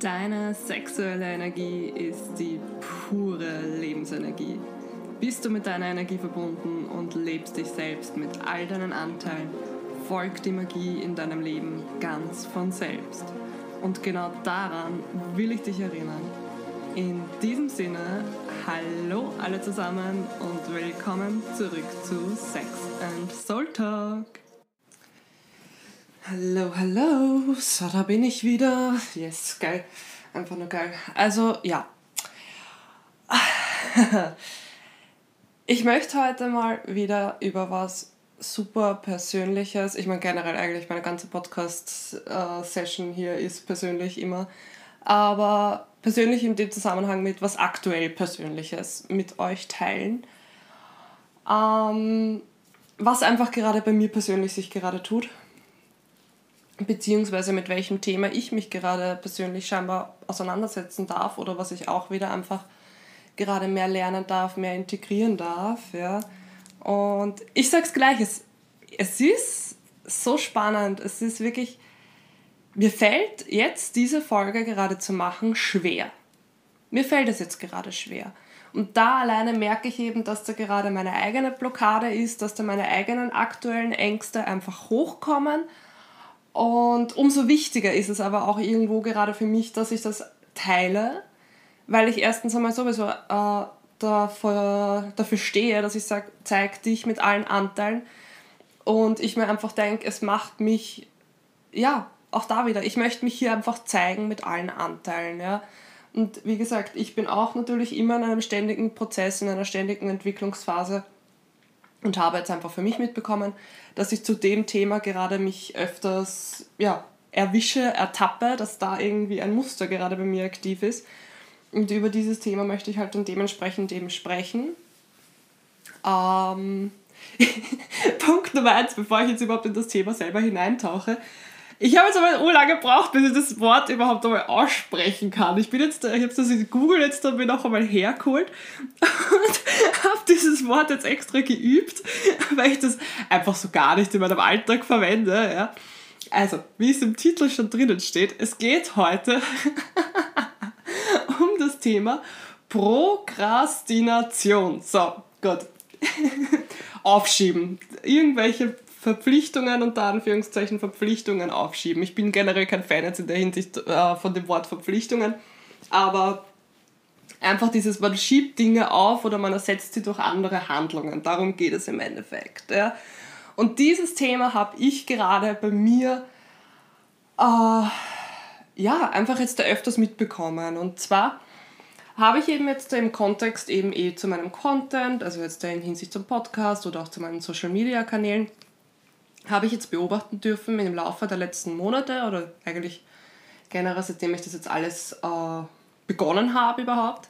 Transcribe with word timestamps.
Deine 0.00 0.54
sexuelle 0.54 1.24
Energie 1.24 1.88
ist 1.88 2.36
die 2.38 2.60
pure 3.08 3.62
Lebensenergie. 3.80 4.60
Bist 5.18 5.44
du 5.44 5.50
mit 5.50 5.66
deiner 5.66 5.86
Energie 5.86 6.18
verbunden 6.18 6.84
und 6.84 7.16
lebst 7.16 7.56
dich 7.56 7.66
selbst 7.66 8.16
mit 8.16 8.30
all 8.46 8.68
deinen 8.68 8.92
Anteilen, 8.92 9.48
folgt 10.06 10.46
die 10.46 10.52
Magie 10.52 11.02
in 11.02 11.16
deinem 11.16 11.40
Leben 11.40 11.82
ganz 11.98 12.46
von 12.46 12.70
selbst. 12.70 13.24
Und 13.82 14.04
genau 14.04 14.30
daran 14.44 15.00
will 15.34 15.50
ich 15.50 15.62
dich 15.62 15.80
erinnern. 15.80 16.22
In 16.94 17.20
diesem 17.42 17.68
Sinne, 17.68 18.24
hallo 18.68 19.32
alle 19.42 19.60
zusammen 19.60 20.24
und 20.38 20.74
willkommen 20.74 21.42
zurück 21.56 21.86
zu 22.04 22.36
Sex 22.36 22.66
and 23.02 23.32
Soul 23.32 23.66
Talk. 23.72 24.47
Hallo, 26.30 26.72
hallo. 26.76 27.54
So, 27.58 27.88
da 27.88 28.02
bin 28.02 28.22
ich 28.22 28.44
wieder. 28.44 28.94
Yes, 29.14 29.56
geil. 29.58 29.84
Einfach 30.34 30.56
nur 30.56 30.66
geil. 30.66 30.92
Also, 31.14 31.56
ja. 31.62 31.86
Ich 35.64 35.84
möchte 35.84 36.22
heute 36.22 36.48
mal 36.48 36.80
wieder 36.86 37.36
über 37.40 37.70
was 37.70 38.12
super 38.38 38.96
Persönliches. 38.96 39.94
Ich 39.94 40.06
meine, 40.06 40.20
generell 40.20 40.56
eigentlich 40.56 40.90
meine 40.90 41.00
ganze 41.00 41.28
Podcast-Session 41.28 43.14
hier 43.14 43.36
ist 43.36 43.66
persönlich 43.66 44.20
immer. 44.20 44.48
Aber 45.00 45.88
persönlich 46.02 46.44
in 46.44 46.56
dem 46.56 46.70
Zusammenhang 46.70 47.22
mit 47.22 47.40
was 47.40 47.56
aktuell 47.56 48.10
Persönliches 48.10 49.06
mit 49.08 49.38
euch 49.38 49.66
teilen. 49.66 50.26
Ähm, 51.50 52.42
was 52.98 53.22
einfach 53.22 53.50
gerade 53.50 53.80
bei 53.80 53.92
mir 53.92 54.08
persönlich 54.08 54.52
sich 54.52 54.70
gerade 54.70 55.02
tut 55.02 55.30
beziehungsweise 56.86 57.52
mit 57.52 57.68
welchem 57.68 58.00
Thema 58.00 58.28
ich 58.32 58.52
mich 58.52 58.70
gerade 58.70 59.16
persönlich 59.16 59.66
scheinbar 59.66 60.16
auseinandersetzen 60.26 61.06
darf 61.06 61.38
oder 61.38 61.58
was 61.58 61.72
ich 61.72 61.88
auch 61.88 62.10
wieder 62.10 62.30
einfach 62.30 62.64
gerade 63.36 63.68
mehr 63.68 63.88
lernen 63.88 64.26
darf, 64.26 64.56
mehr 64.56 64.74
integrieren 64.74 65.36
darf. 65.36 65.80
Ja. 65.92 66.20
Und 66.80 67.42
ich 67.54 67.70
sag's 67.70 67.92
gleich, 67.92 68.20
es, 68.20 68.44
es 68.96 69.20
ist 69.20 69.76
so 70.04 70.38
spannend, 70.38 71.00
es 71.00 71.22
ist 71.22 71.40
wirklich, 71.40 71.78
mir 72.74 72.90
fällt 72.90 73.46
jetzt 73.48 73.96
diese 73.96 74.20
Folge 74.20 74.64
gerade 74.64 74.98
zu 74.98 75.12
machen 75.12 75.54
schwer. 75.54 76.10
Mir 76.90 77.04
fällt 77.04 77.28
es 77.28 77.38
jetzt 77.38 77.58
gerade 77.58 77.92
schwer. 77.92 78.32
Und 78.72 78.96
da 78.96 79.20
alleine 79.20 79.54
merke 79.54 79.88
ich 79.88 79.98
eben, 79.98 80.24
dass 80.24 80.44
da 80.44 80.52
gerade 80.52 80.90
meine 80.90 81.12
eigene 81.12 81.50
Blockade 81.50 82.12
ist, 82.12 82.42
dass 82.42 82.54
da 82.54 82.62
meine 82.62 82.86
eigenen 82.86 83.32
aktuellen 83.32 83.92
Ängste 83.92 84.46
einfach 84.46 84.90
hochkommen 84.90 85.62
und 86.52 87.16
umso 87.16 87.48
wichtiger 87.48 87.92
ist 87.92 88.08
es 88.08 88.20
aber 88.20 88.48
auch 88.48 88.58
irgendwo 88.58 89.00
gerade 89.00 89.34
für 89.34 89.46
mich, 89.46 89.72
dass 89.72 89.92
ich 89.92 90.02
das 90.02 90.24
teile, 90.54 91.22
weil 91.86 92.08
ich 92.08 92.18
erstens 92.18 92.54
einmal 92.54 92.72
sowieso 92.72 93.08
äh, 93.08 93.66
dafür, 93.98 95.12
dafür 95.16 95.38
stehe, 95.38 95.82
dass 95.82 95.94
ich 95.94 96.04
sage, 96.04 96.30
zeig 96.44 96.82
dich 96.82 97.06
mit 97.06 97.20
allen 97.20 97.46
Anteilen. 97.46 98.02
Und 98.84 99.20
ich 99.20 99.36
mir 99.36 99.48
einfach 99.48 99.72
denke, 99.72 100.06
es 100.06 100.22
macht 100.22 100.60
mich, 100.60 101.08
ja, 101.72 102.10
auch 102.30 102.44
da 102.44 102.66
wieder, 102.66 102.82
ich 102.82 102.96
möchte 102.96 103.24
mich 103.24 103.34
hier 103.34 103.52
einfach 103.52 103.84
zeigen 103.84 104.28
mit 104.28 104.44
allen 104.44 104.70
Anteilen. 104.70 105.40
Ja. 105.40 105.62
Und 106.14 106.44
wie 106.44 106.58
gesagt, 106.58 106.92
ich 106.94 107.14
bin 107.14 107.26
auch 107.26 107.54
natürlich 107.54 107.96
immer 107.96 108.16
in 108.16 108.24
einem 108.24 108.40
ständigen 108.40 108.94
Prozess, 108.94 109.42
in 109.42 109.48
einer 109.48 109.64
ständigen 109.64 110.08
Entwicklungsphase 110.10 111.04
und 112.02 112.16
habe 112.16 112.38
jetzt 112.38 112.50
einfach 112.50 112.70
für 112.70 112.82
mich 112.82 112.98
mitbekommen, 112.98 113.52
dass 113.94 114.12
ich 114.12 114.24
zu 114.24 114.34
dem 114.34 114.66
Thema 114.66 115.00
gerade 115.00 115.38
mich 115.38 115.76
öfters 115.76 116.66
ja, 116.78 117.04
erwische, 117.32 117.80
ertappe, 117.80 118.56
dass 118.56 118.78
da 118.78 118.98
irgendwie 118.98 119.42
ein 119.42 119.54
Muster 119.54 119.86
gerade 119.86 120.16
bei 120.16 120.24
mir 120.24 120.44
aktiv 120.44 120.82
ist. 120.82 121.06
Und 121.72 121.90
über 121.90 122.08
dieses 122.08 122.40
Thema 122.40 122.64
möchte 122.64 122.90
ich 122.90 122.98
halt 122.98 123.14
dann 123.14 123.24
dementsprechend 123.24 123.92
eben 123.92 124.10
sprechen. 124.10 124.68
Ähm, 126.06 126.92
Punkt 128.18 128.54
Nummer 128.54 128.74
eins, 128.74 128.94
bevor 128.94 129.20
ich 129.22 129.30
jetzt 129.30 129.42
überhaupt 129.42 129.66
in 129.66 129.74
das 129.74 129.88
Thema 129.88 130.14
selber 130.14 130.40
hineintauche, 130.40 131.18
ich 131.80 131.96
habe 131.96 132.08
jetzt 132.08 132.18
aber 132.18 132.38
so 132.38 132.50
lange 132.50 132.74
gebraucht, 132.74 133.12
bis 133.12 133.28
ich 133.28 133.34
das 133.34 133.60
Wort 133.60 133.88
überhaupt 133.88 134.24
einmal 134.24 134.46
aussprechen 134.46 135.30
kann. 135.30 135.56
Ich 135.58 135.70
bin 135.70 135.80
jetzt, 135.80 136.04
ich 136.04 136.22
habe 136.22 136.34
das 136.34 136.50
in 136.50 136.68
Google 136.68 137.00
jetzt 137.00 137.24
dann 137.24 137.36
noch 137.46 137.64
einmal 137.64 137.84
hergeholt 137.84 138.48
und 139.00 139.04
habe 140.04 140.18
dieses 140.28 140.66
Wort 140.66 140.90
jetzt 140.90 141.04
extra 141.04 141.40
geübt, 141.40 142.02
weil 142.56 142.72
ich 142.72 142.80
das 142.80 142.98
einfach 143.28 143.54
so 143.54 143.68
gar 143.68 143.94
nicht 143.94 144.12
in 144.12 144.20
meinem 144.20 144.40
Alltag 144.40 144.84
verwende. 144.84 145.32
Ja. 145.32 145.72
Also, 146.30 146.64
wie 146.78 146.90
es 146.90 147.00
im 147.00 147.16
Titel 147.16 147.48
schon 147.48 147.70
drinnen 147.70 148.00
steht, 148.00 148.34
es 148.38 148.58
geht 148.58 148.96
heute 148.96 149.36
um 151.38 151.50
das 151.60 151.78
Thema 151.78 152.22
Prokrastination. 152.68 154.82
So, 154.82 155.12
gut. 155.40 155.60
Aufschieben. 157.02 157.80
Irgendwelche 158.02 158.76
Verpflichtungen 159.14 159.82
unter 159.82 160.02
Anführungszeichen 160.02 160.78
Verpflichtungen 160.78 161.50
aufschieben. 161.50 162.02
Ich 162.02 162.14
bin 162.14 162.30
generell 162.30 162.66
kein 162.66 162.84
Fan 162.84 163.04
jetzt 163.04 163.20
in 163.20 163.26
der 163.26 163.38
Hinsicht 163.38 163.76
äh, 163.76 164.16
von 164.16 164.34
dem 164.34 164.46
Wort 164.48 164.66
Verpflichtungen, 164.66 165.34
aber 165.90 166.44
einfach 167.40 167.70
dieses, 167.70 168.00
man 168.00 168.16
schiebt 168.16 168.58
Dinge 168.58 168.90
auf 168.90 169.24
oder 169.24 169.38
man 169.38 169.52
ersetzt 169.52 169.94
sie 169.94 170.02
durch 170.02 170.18
andere 170.18 170.68
Handlungen. 170.68 171.22
Darum 171.22 171.56
geht 171.56 171.72
es 171.72 171.88
im 171.88 172.00
Endeffekt. 172.00 172.70
Ja. 172.70 172.94
Und 173.56 173.78
dieses 173.78 174.14
Thema 174.14 174.52
habe 174.54 174.76
ich 174.78 175.06
gerade 175.06 175.56
bei 175.60 175.70
mir 175.70 176.24
äh, 177.38 177.86
ja, 178.76 179.10
einfach 179.10 179.40
jetzt 179.40 179.58
da 179.58 179.64
öfters 179.64 179.96
mitbekommen. 179.96 180.76
Und 180.76 181.00
zwar 181.00 181.40
habe 182.16 182.40
ich 182.40 182.48
eben 182.48 182.68
jetzt 182.68 182.92
im 182.92 183.10
Kontext 183.10 183.70
eben 183.70 183.92
eh 183.92 184.14
zu 184.14 184.28
meinem 184.28 184.52
Content, 184.52 185.22
also 185.22 185.40
jetzt 185.40 185.64
in 185.64 185.80
Hinsicht 185.80 186.12
zum 186.12 186.24
Podcast 186.24 186.86
oder 186.86 187.00
auch 187.00 187.08
zu 187.08 187.20
meinen 187.20 187.40
Social 187.40 187.70
Media 187.70 188.02
Kanälen, 188.02 188.48
habe 189.50 189.66
ich 189.66 189.72
jetzt 189.72 189.90
beobachten 189.90 190.40
dürfen 190.40 190.78
im 190.78 190.94
Laufe 190.94 191.26
der 191.26 191.38
letzten 191.38 191.76
Monate 191.76 192.24
oder 192.26 192.52
eigentlich 192.64 193.04
generell 193.70 194.02
seitdem 194.02 194.34
ich 194.34 194.42
das 194.42 194.52
jetzt 194.52 194.68
alles 194.68 195.12
äh, 195.12 195.62
begonnen 196.06 196.54
habe 196.54 196.82
überhaupt, 196.82 197.28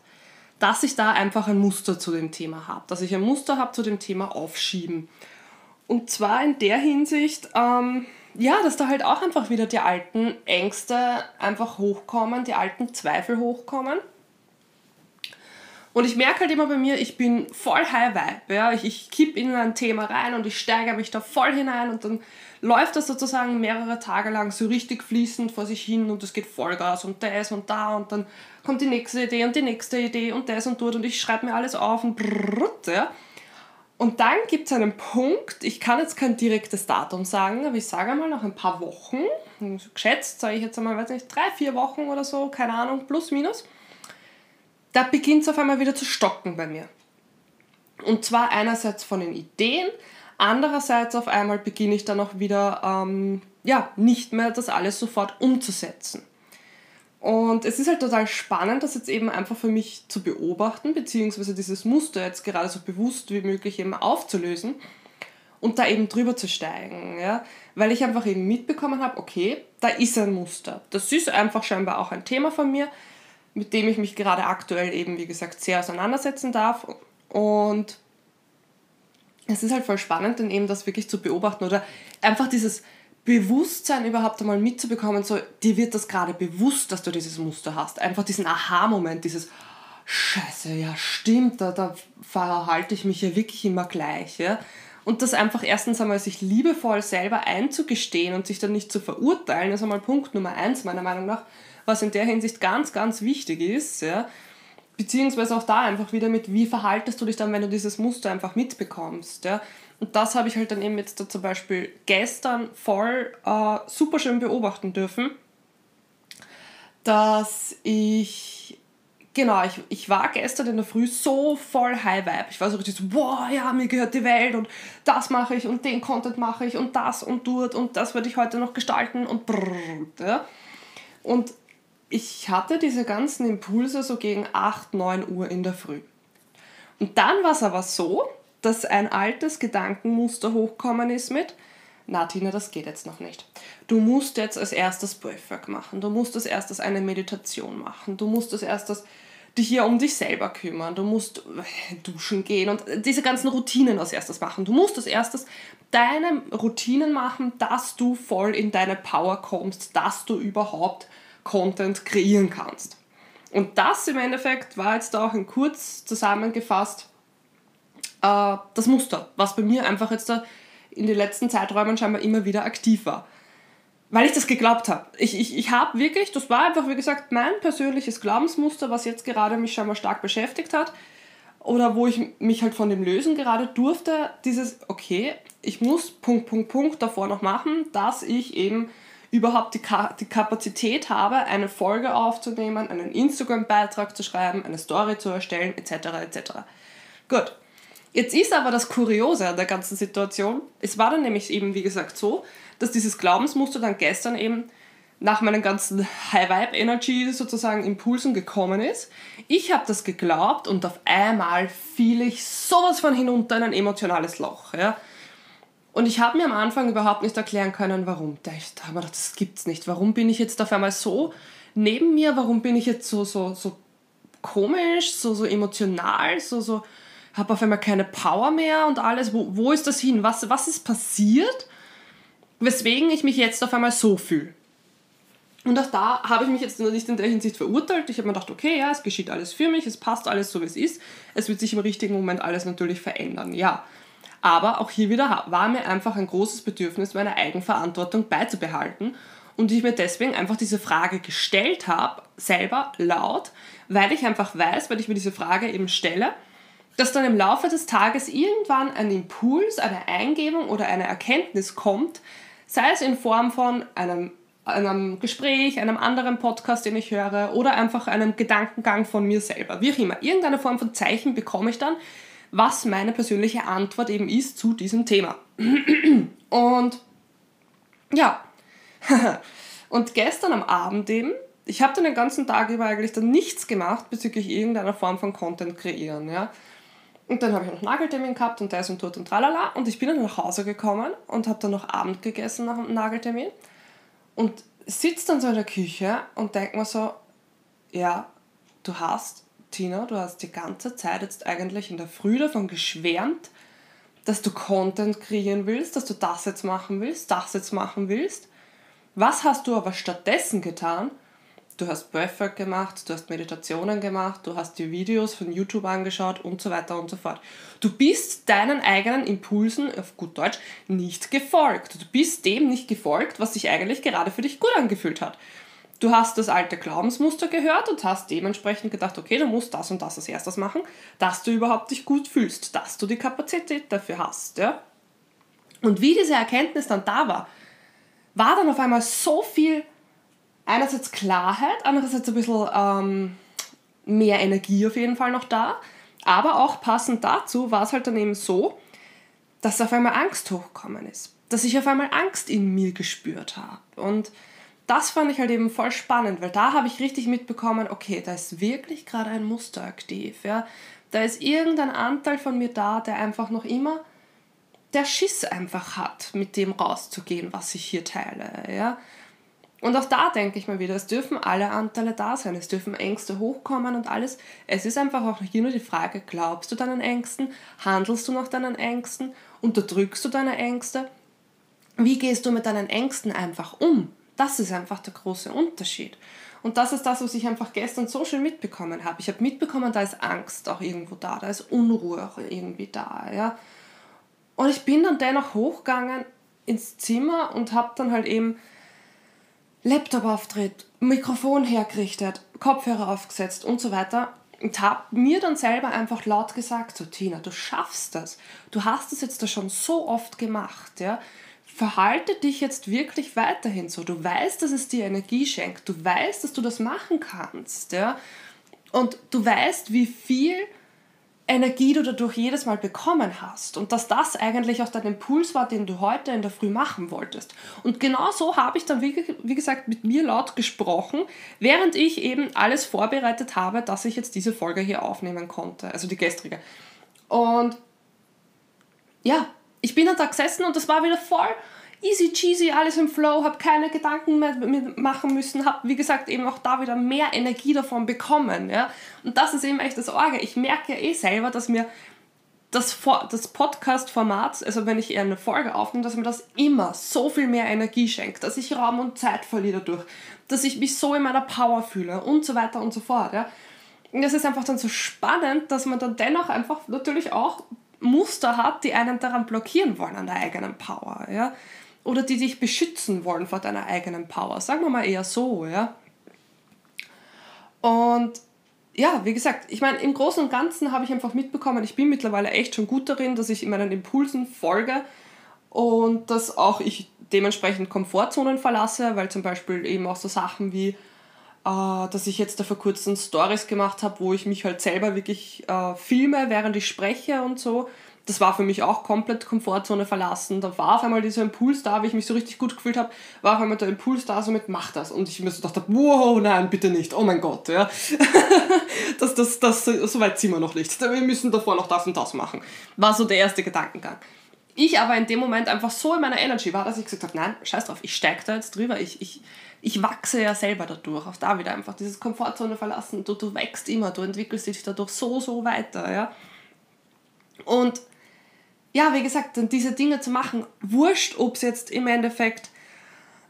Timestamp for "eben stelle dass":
255.68-257.12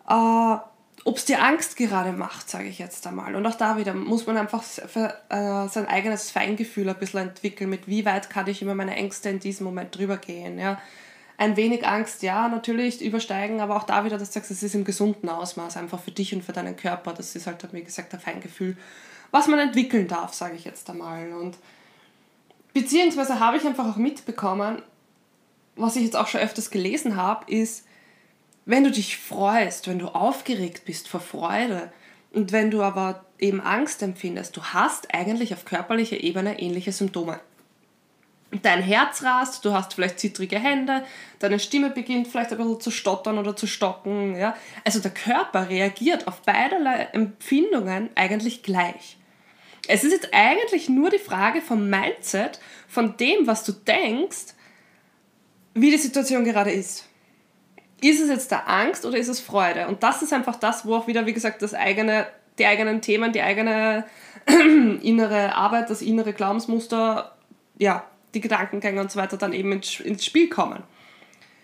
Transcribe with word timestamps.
äh, 0.06 0.56
ob 1.04 1.16
es 1.16 1.24
dir 1.24 1.42
Angst 1.42 1.78
gerade 1.78 2.12
macht, 2.12 2.50
sage 2.50 2.68
ich 2.68 2.78
jetzt 2.78 3.06
einmal. 3.06 3.34
Und 3.34 3.46
auch 3.46 3.54
da 3.54 3.78
wieder 3.78 3.94
muss 3.94 4.26
man 4.26 4.36
einfach 4.36 4.62
für, 4.62 5.14
äh, 5.30 5.66
sein 5.68 5.86
eigenes 5.86 6.30
Feingefühl 6.30 6.86
ein 6.90 6.98
bisschen 6.98 7.20
entwickeln, 7.20 7.70
mit 7.70 7.88
wie 7.88 8.04
weit 8.04 8.28
kann 8.28 8.46
ich 8.46 8.60
über 8.60 8.74
meine 8.74 8.94
Ängste 8.94 9.30
in 9.30 9.40
diesem 9.40 9.64
Moment 9.64 9.96
drüber 9.96 10.18
gehen. 10.18 10.58
Ja? 10.58 10.82
Ein 11.38 11.56
wenig 11.56 11.86
Angst, 11.86 12.22
ja, 12.22 12.48
natürlich 12.48 13.00
übersteigen, 13.00 13.62
aber 13.62 13.76
auch 13.76 13.84
da 13.84 14.04
wieder, 14.04 14.18
dass 14.18 14.28
du 14.28 14.34
sagst, 14.34 14.50
es 14.50 14.62
ist 14.62 14.74
im 14.74 14.84
gesunden 14.84 15.30
Ausmaß, 15.30 15.78
einfach 15.78 16.00
für 16.00 16.10
dich 16.10 16.34
und 16.34 16.44
für 16.44 16.52
deinen 16.52 16.76
Körper. 16.76 17.14
Das 17.14 17.34
ist 17.34 17.46
halt, 17.46 17.66
wie 17.72 17.82
gesagt, 17.82 18.12
ein 18.12 18.20
Feingefühl, 18.20 18.76
was 19.30 19.46
man 19.46 19.60
entwickeln 19.60 20.08
darf, 20.08 20.34
sage 20.34 20.56
ich 20.56 20.66
jetzt 20.66 20.90
einmal. 20.90 21.32
Und 21.32 21.56
beziehungsweise 22.74 23.40
habe 23.40 23.56
ich 23.56 23.66
einfach 23.66 23.86
auch 23.86 23.96
mitbekommen, 23.96 24.82
was 25.78 25.96
ich 25.96 26.04
jetzt 26.04 26.16
auch 26.16 26.26
schon 26.26 26.40
öfters 26.40 26.70
gelesen 26.70 27.16
habe, 27.16 27.50
ist, 27.50 27.84
wenn 28.66 28.84
du 28.84 28.90
dich 28.90 29.16
freust, 29.16 29.88
wenn 29.88 29.98
du 29.98 30.08
aufgeregt 30.08 30.84
bist 30.84 31.08
vor 31.08 31.20
Freude 31.20 31.90
und 32.32 32.52
wenn 32.52 32.70
du 32.70 32.82
aber 32.82 33.24
eben 33.38 33.60
Angst 33.60 34.02
empfindest, 34.02 34.56
du 34.56 34.62
hast 34.62 35.14
eigentlich 35.14 35.54
auf 35.54 35.64
körperlicher 35.64 36.20
Ebene 36.20 36.60
ähnliche 36.60 36.92
Symptome. 36.92 37.40
Dein 38.62 38.82
Herz 38.82 39.22
rast, 39.22 39.64
du 39.64 39.72
hast 39.72 39.94
vielleicht 39.94 40.18
zittrige 40.18 40.58
Hände, 40.58 41.04
deine 41.38 41.58
Stimme 41.58 41.90
beginnt 41.90 42.28
vielleicht 42.28 42.50
ein 42.50 42.58
bisschen 42.58 42.80
zu 42.80 42.90
stottern 42.90 43.38
oder 43.38 43.54
zu 43.54 43.66
stocken. 43.66 44.36
Ja? 44.36 44.56
Also 44.84 45.00
der 45.00 45.10
Körper 45.10 45.68
reagiert 45.68 46.26
auf 46.26 46.40
beiderlei 46.42 47.08
Empfindungen 47.12 48.08
eigentlich 48.14 48.62
gleich. 48.62 49.18
Es 49.86 50.04
ist 50.04 50.12
jetzt 50.12 50.28
eigentlich 50.32 50.88
nur 50.88 51.10
die 51.10 51.18
Frage 51.18 51.62
vom 51.62 51.88
Mindset, 51.88 52.58
von 52.86 53.16
dem, 53.16 53.46
was 53.46 53.64
du 53.64 53.72
denkst, 53.72 54.54
wie 55.74 55.90
die 55.90 55.98
Situation 55.98 56.44
gerade 56.44 56.70
ist. 56.70 57.06
Ist 58.00 58.20
es 58.20 58.28
jetzt 58.28 58.50
der 58.50 58.68
Angst 58.68 59.04
oder 59.04 59.18
ist 59.18 59.28
es 59.28 59.40
Freude? 59.40 59.88
Und 59.88 60.02
das 60.02 60.22
ist 60.22 60.32
einfach 60.32 60.56
das, 60.56 60.86
wo 60.86 60.94
auch 60.94 61.06
wieder, 61.06 61.26
wie 61.26 61.32
gesagt, 61.32 61.62
das 61.62 61.74
eigene, 61.74 62.26
die 62.58 62.66
eigenen 62.66 63.00
Themen, 63.00 63.32
die 63.32 63.42
eigene 63.42 64.04
innere 64.46 65.54
Arbeit, 65.54 65.90
das 65.90 66.00
innere 66.00 66.32
Glaubensmuster, 66.32 67.36
ja, 67.78 68.04
die 68.34 68.40
Gedankengänge 68.40 69.00
und 69.00 69.10
so 69.10 69.18
weiter 69.18 69.36
dann 69.36 69.52
eben 69.52 69.72
ins, 69.72 70.24
Spiel 70.24 70.48
kommen. 70.48 70.82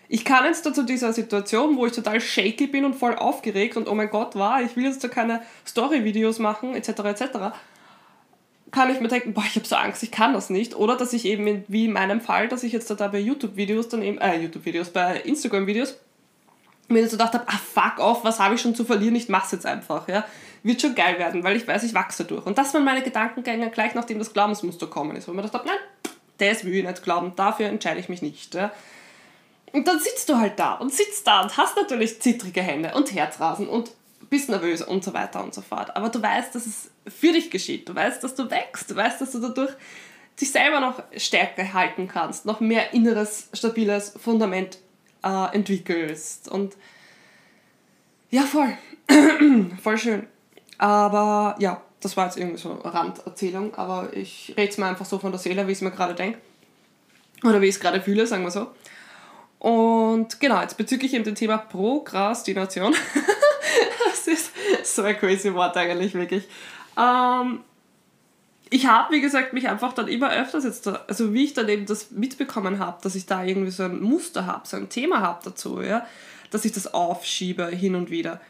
Ich 0.07 0.25
kann 0.25 0.45
jetzt 0.45 0.65
dazu 0.65 0.83
dieser 0.83 1.13
Situation, 1.13 1.77
wo 1.77 1.85
ich 1.85 1.93
total 1.93 2.21
shaky 2.21 2.67
bin 2.67 2.85
und 2.85 2.95
voll 2.95 3.15
aufgeregt 3.15 3.75
und 3.75 3.87
oh 3.87 3.95
mein 3.95 4.09
Gott, 4.09 4.35
war, 4.35 4.61
ich 4.61 4.75
will 4.75 4.85
jetzt 4.85 5.03
da 5.03 5.07
keine 5.07 5.41
Story-Videos 5.65 6.39
machen, 6.39 6.75
etc., 6.75 6.89
etc., 6.89 7.23
kann 8.75 8.93
ich 8.93 8.99
mir 8.99 9.07
denken, 9.07 9.33
boah, 9.33 9.43
ich 9.47 9.55
habe 9.55 9.65
so 9.65 9.77
Angst, 9.77 10.03
ich 10.03 10.11
kann 10.11 10.33
das 10.33 10.49
nicht. 10.49 10.75
Oder 10.75 10.97
dass 10.97 11.13
ich 11.13 11.23
eben, 11.23 11.63
wie 11.69 11.85
in 11.85 11.93
meinem 11.93 12.19
Fall, 12.19 12.49
dass 12.49 12.61
ich 12.61 12.73
jetzt 12.73 12.91
da 12.91 13.07
bei 13.07 13.19
YouTube-Videos 13.19 13.87
dann 13.87 14.01
eben, 14.01 14.17
äh, 14.17 14.37
YouTube-Videos, 14.37 14.89
bei 14.89 15.21
Instagram-Videos 15.21 15.95
mir 16.89 17.05
so 17.05 17.11
gedacht 17.11 17.33
habe, 17.33 17.45
ah, 17.47 17.57
fuck 17.57 17.99
off, 17.99 18.25
was 18.25 18.39
habe 18.39 18.55
ich 18.55 18.61
schon 18.61 18.75
zu 18.75 18.83
verlieren, 18.83 19.15
ich 19.15 19.29
mach's 19.29 19.53
jetzt 19.53 19.65
einfach, 19.65 20.09
ja. 20.09 20.25
Wird 20.61 20.81
schon 20.81 20.93
geil 20.93 21.17
werden, 21.17 21.43
weil 21.43 21.55
ich 21.55 21.65
weiß, 21.65 21.83
ich 21.83 21.93
wachse 21.93 22.25
durch. 22.25 22.45
Und 22.45 22.57
das 22.57 22.73
waren 22.73 22.83
meine 22.83 23.01
Gedankengänge 23.01 23.69
gleich 23.69 23.95
nachdem 23.95 24.19
das 24.19 24.33
Glaubensmuster 24.33 24.87
kommen 24.87 25.15
ist, 25.15 25.27
wo 25.27 25.31
mir 25.31 25.41
gedacht 25.41 25.53
habe, 25.53 25.67
nein, 25.67 26.13
das 26.37 26.65
will 26.65 26.75
ich 26.75 26.85
nicht 26.85 27.01
glauben, 27.01 27.31
dafür 27.37 27.67
entscheide 27.67 28.01
ich 28.01 28.09
mich 28.09 28.21
nicht, 28.21 28.55
ja. 28.55 28.71
Und 29.71 29.87
dann 29.87 29.99
sitzt 29.99 30.27
du 30.27 30.37
halt 30.37 30.59
da 30.59 30.73
und 30.73 30.93
sitzt 30.93 31.25
da 31.25 31.41
und 31.41 31.55
hast 31.55 31.77
natürlich 31.77 32.21
zittrige 32.21 32.61
Hände 32.61 32.93
und 32.93 33.13
Herzrasen 33.13 33.67
und 33.67 33.91
bist 34.35 34.49
nervös 34.49 34.81
und 34.81 35.01
so 35.01 35.13
weiter 35.13 35.41
und 35.41 35.53
so 35.53 35.61
fort. 35.61 35.95
Aber 35.95 36.09
du 36.09 36.21
weißt, 36.21 36.53
dass 36.53 36.65
es 36.65 36.91
für 37.07 37.31
dich 37.31 37.49
geschieht. 37.49 37.87
Du 37.87 37.95
weißt, 37.95 38.21
dass 38.21 38.35
du 38.35 38.49
wächst. 38.51 38.91
Du 38.91 38.95
weißt, 38.95 39.21
dass 39.21 39.31
du 39.31 39.39
dadurch 39.39 39.71
dich 40.39 40.51
selber 40.51 40.81
noch 40.81 41.01
stärker 41.15 41.71
halten 41.73 42.09
kannst, 42.09 42.45
noch 42.45 42.59
mehr 42.59 42.93
inneres, 42.93 43.47
stabiles 43.53 44.13
Fundament 44.21 44.77
äh, 45.23 45.55
entwickelst. 45.55 46.49
Und 46.49 46.75
ja, 48.29 48.41
voll. 48.41 48.77
voll 49.81 49.97
schön. 49.97 50.27
Aber 50.77 51.55
ja, 51.59 51.81
das 52.01 52.17
war 52.17 52.25
jetzt 52.25 52.37
irgendwie 52.37 52.57
so 52.57 52.71
eine 52.71 52.93
Randerzählung, 52.93 53.73
aber 53.75 54.09
ich 54.11 54.53
rede 54.57 54.69
es 54.69 54.77
mir 54.77 54.87
einfach 54.87 55.05
so 55.05 55.17
von 55.17 55.31
der 55.31 55.39
Seele, 55.39 55.65
wie 55.65 55.71
ich 55.71 55.77
es 55.77 55.81
mir 55.81 55.91
gerade 55.91 56.13
denke. 56.13 56.39
Oder 57.45 57.61
wie 57.61 57.67
ich 57.67 57.75
es 57.75 57.79
gerade 57.79 58.01
fühle, 58.01 58.27
sagen 58.27 58.43
wir 58.43 58.51
so. 58.51 58.67
Und 59.59 60.41
genau, 60.41 60.59
jetzt 60.59 60.75
bezüglich 60.75 61.13
eben 61.13 61.23
dem 61.23 61.35
Thema 61.35 61.57
Prokrastination. 61.57 62.93
das 64.05 64.27
ist 64.27 64.51
so 64.83 65.03
ein 65.03 65.17
crazy 65.17 65.53
Wort 65.53 65.75
eigentlich, 65.77 66.13
wirklich. 66.13 66.43
Ähm, 66.97 67.59
ich 68.69 68.87
habe, 68.87 69.13
wie 69.13 69.21
gesagt, 69.21 69.53
mich 69.53 69.69
einfach 69.69 69.93
dann 69.93 70.07
immer 70.07 70.31
öfters 70.31 70.63
jetzt, 70.63 70.87
da, 70.87 71.03
also 71.07 71.33
wie 71.33 71.43
ich 71.43 71.53
dann 71.53 71.69
eben 71.69 71.85
das 71.85 72.11
mitbekommen 72.11 72.79
habe, 72.79 72.97
dass 73.01 73.15
ich 73.15 73.25
da 73.25 73.43
irgendwie 73.43 73.71
so 73.71 73.83
ein 73.83 74.01
Muster 74.01 74.47
habe, 74.47 74.67
so 74.67 74.77
ein 74.77 74.89
Thema 74.89 75.21
habe 75.21 75.41
dazu, 75.43 75.81
ja, 75.81 76.05
dass 76.51 76.65
ich 76.65 76.71
das 76.71 76.93
aufschiebe 76.93 77.67
hin 77.67 77.95
und 77.95 78.09
wieder. 78.09 78.41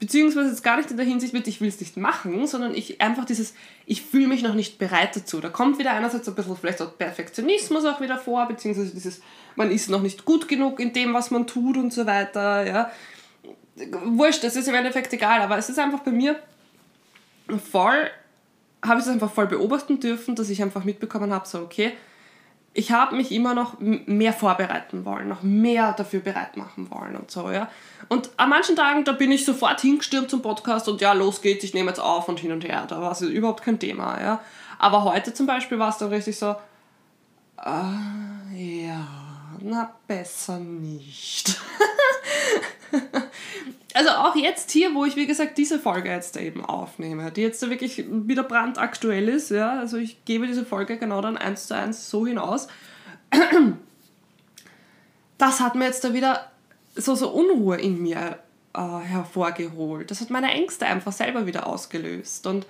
Beziehungsweise 0.00 0.50
jetzt 0.50 0.64
gar 0.64 0.76
nicht 0.76 0.90
in 0.90 0.96
der 0.96 1.06
Hinsicht 1.06 1.32
mit, 1.32 1.46
ich 1.46 1.60
will 1.60 1.68
es 1.68 1.80
nicht 1.80 1.96
machen, 1.96 2.46
sondern 2.46 2.74
ich 2.74 3.00
einfach 3.00 3.24
dieses, 3.24 3.54
ich 3.86 4.02
fühle 4.02 4.26
mich 4.26 4.42
noch 4.42 4.54
nicht 4.54 4.78
bereit 4.78 5.16
dazu. 5.16 5.40
Da 5.40 5.48
kommt 5.48 5.78
wieder 5.78 5.92
einerseits 5.92 6.28
ein 6.28 6.34
bisschen 6.34 6.56
vielleicht 6.56 6.82
auch 6.82 6.98
Perfektionismus 6.98 7.84
auch 7.84 8.00
wieder 8.00 8.18
vor, 8.18 8.46
beziehungsweise 8.46 8.92
dieses, 8.92 9.22
man 9.56 9.70
ist 9.70 9.88
noch 9.88 10.02
nicht 10.02 10.24
gut 10.24 10.48
genug 10.48 10.80
in 10.80 10.92
dem, 10.92 11.14
was 11.14 11.30
man 11.30 11.46
tut 11.46 11.76
und 11.76 11.92
so 11.92 12.06
weiter, 12.06 12.66
ja 12.66 12.90
wurscht, 14.04 14.44
das 14.44 14.56
ist 14.56 14.68
im 14.68 14.74
Endeffekt 14.74 15.12
egal, 15.12 15.40
aber 15.40 15.58
es 15.58 15.68
ist 15.68 15.78
einfach 15.78 16.00
bei 16.00 16.12
mir 16.12 16.36
voll, 17.70 18.10
habe 18.84 19.00
ich 19.00 19.06
es 19.06 19.12
einfach 19.12 19.32
voll 19.32 19.46
beobachten 19.46 20.00
dürfen, 20.00 20.34
dass 20.36 20.48
ich 20.50 20.62
einfach 20.62 20.84
mitbekommen 20.84 21.32
habe, 21.32 21.46
so 21.46 21.60
okay, 21.60 21.92
ich 22.76 22.90
habe 22.90 23.14
mich 23.14 23.30
immer 23.30 23.54
noch 23.54 23.78
mehr 23.78 24.32
vorbereiten 24.32 25.04
wollen, 25.04 25.28
noch 25.28 25.42
mehr 25.42 25.92
dafür 25.92 26.20
bereit 26.20 26.56
machen 26.56 26.90
wollen 26.90 27.14
und 27.14 27.30
so, 27.30 27.50
ja. 27.50 27.70
Und 28.08 28.30
an 28.36 28.50
manchen 28.50 28.74
Tagen, 28.74 29.04
da 29.04 29.12
bin 29.12 29.30
ich 29.30 29.44
sofort 29.44 29.80
hingestürmt 29.80 30.28
zum 30.28 30.42
Podcast 30.42 30.88
und 30.88 31.00
ja, 31.00 31.12
los 31.12 31.40
geht's, 31.40 31.62
ich 31.62 31.72
nehme 31.72 31.90
jetzt 31.90 32.00
auf 32.00 32.28
und 32.28 32.40
hin 32.40 32.50
und 32.50 32.64
her. 32.64 32.84
Da 32.88 33.00
war 33.00 33.12
es 33.12 33.20
überhaupt 33.20 33.62
kein 33.62 33.78
Thema, 33.78 34.20
ja. 34.20 34.40
Aber 34.78 35.04
heute 35.04 35.32
zum 35.32 35.46
Beispiel 35.46 35.78
war 35.78 35.90
es 35.90 35.98
dann 35.98 36.08
richtig 36.08 36.36
so, 36.36 36.56
äh, 37.64 38.86
ja, 38.86 39.06
na 39.60 39.94
besser 40.08 40.58
nicht. 40.58 41.60
also 43.94 44.10
auch 44.10 44.36
jetzt 44.36 44.70
hier, 44.70 44.94
wo 44.94 45.04
ich 45.04 45.16
wie 45.16 45.26
gesagt 45.26 45.58
diese 45.58 45.78
Folge 45.78 46.10
jetzt 46.10 46.36
eben 46.36 46.64
aufnehme, 46.64 47.30
die 47.30 47.42
jetzt 47.42 47.68
wirklich 47.68 48.04
wieder 48.08 48.42
brandaktuell 48.42 49.28
ist, 49.28 49.50
ja, 49.50 49.78
also 49.78 49.96
ich 49.96 50.24
gebe 50.24 50.46
diese 50.46 50.64
Folge 50.64 50.96
genau 50.96 51.20
dann 51.20 51.36
eins 51.36 51.66
zu 51.66 51.76
eins 51.76 52.10
so 52.10 52.26
hinaus. 52.26 52.68
Das 55.36 55.58
hat 55.58 55.74
mir 55.74 55.86
jetzt 55.86 56.04
da 56.04 56.14
wieder 56.14 56.48
so, 56.94 57.16
so 57.16 57.28
Unruhe 57.28 57.76
in 57.76 58.00
mir 58.00 58.38
äh, 58.72 58.80
hervorgeholt. 58.80 60.10
Das 60.10 60.20
hat 60.20 60.30
meine 60.30 60.52
Ängste 60.52 60.86
einfach 60.86 61.12
selber 61.12 61.44
wieder 61.44 61.66
ausgelöst. 61.66 62.46
Und 62.46 62.66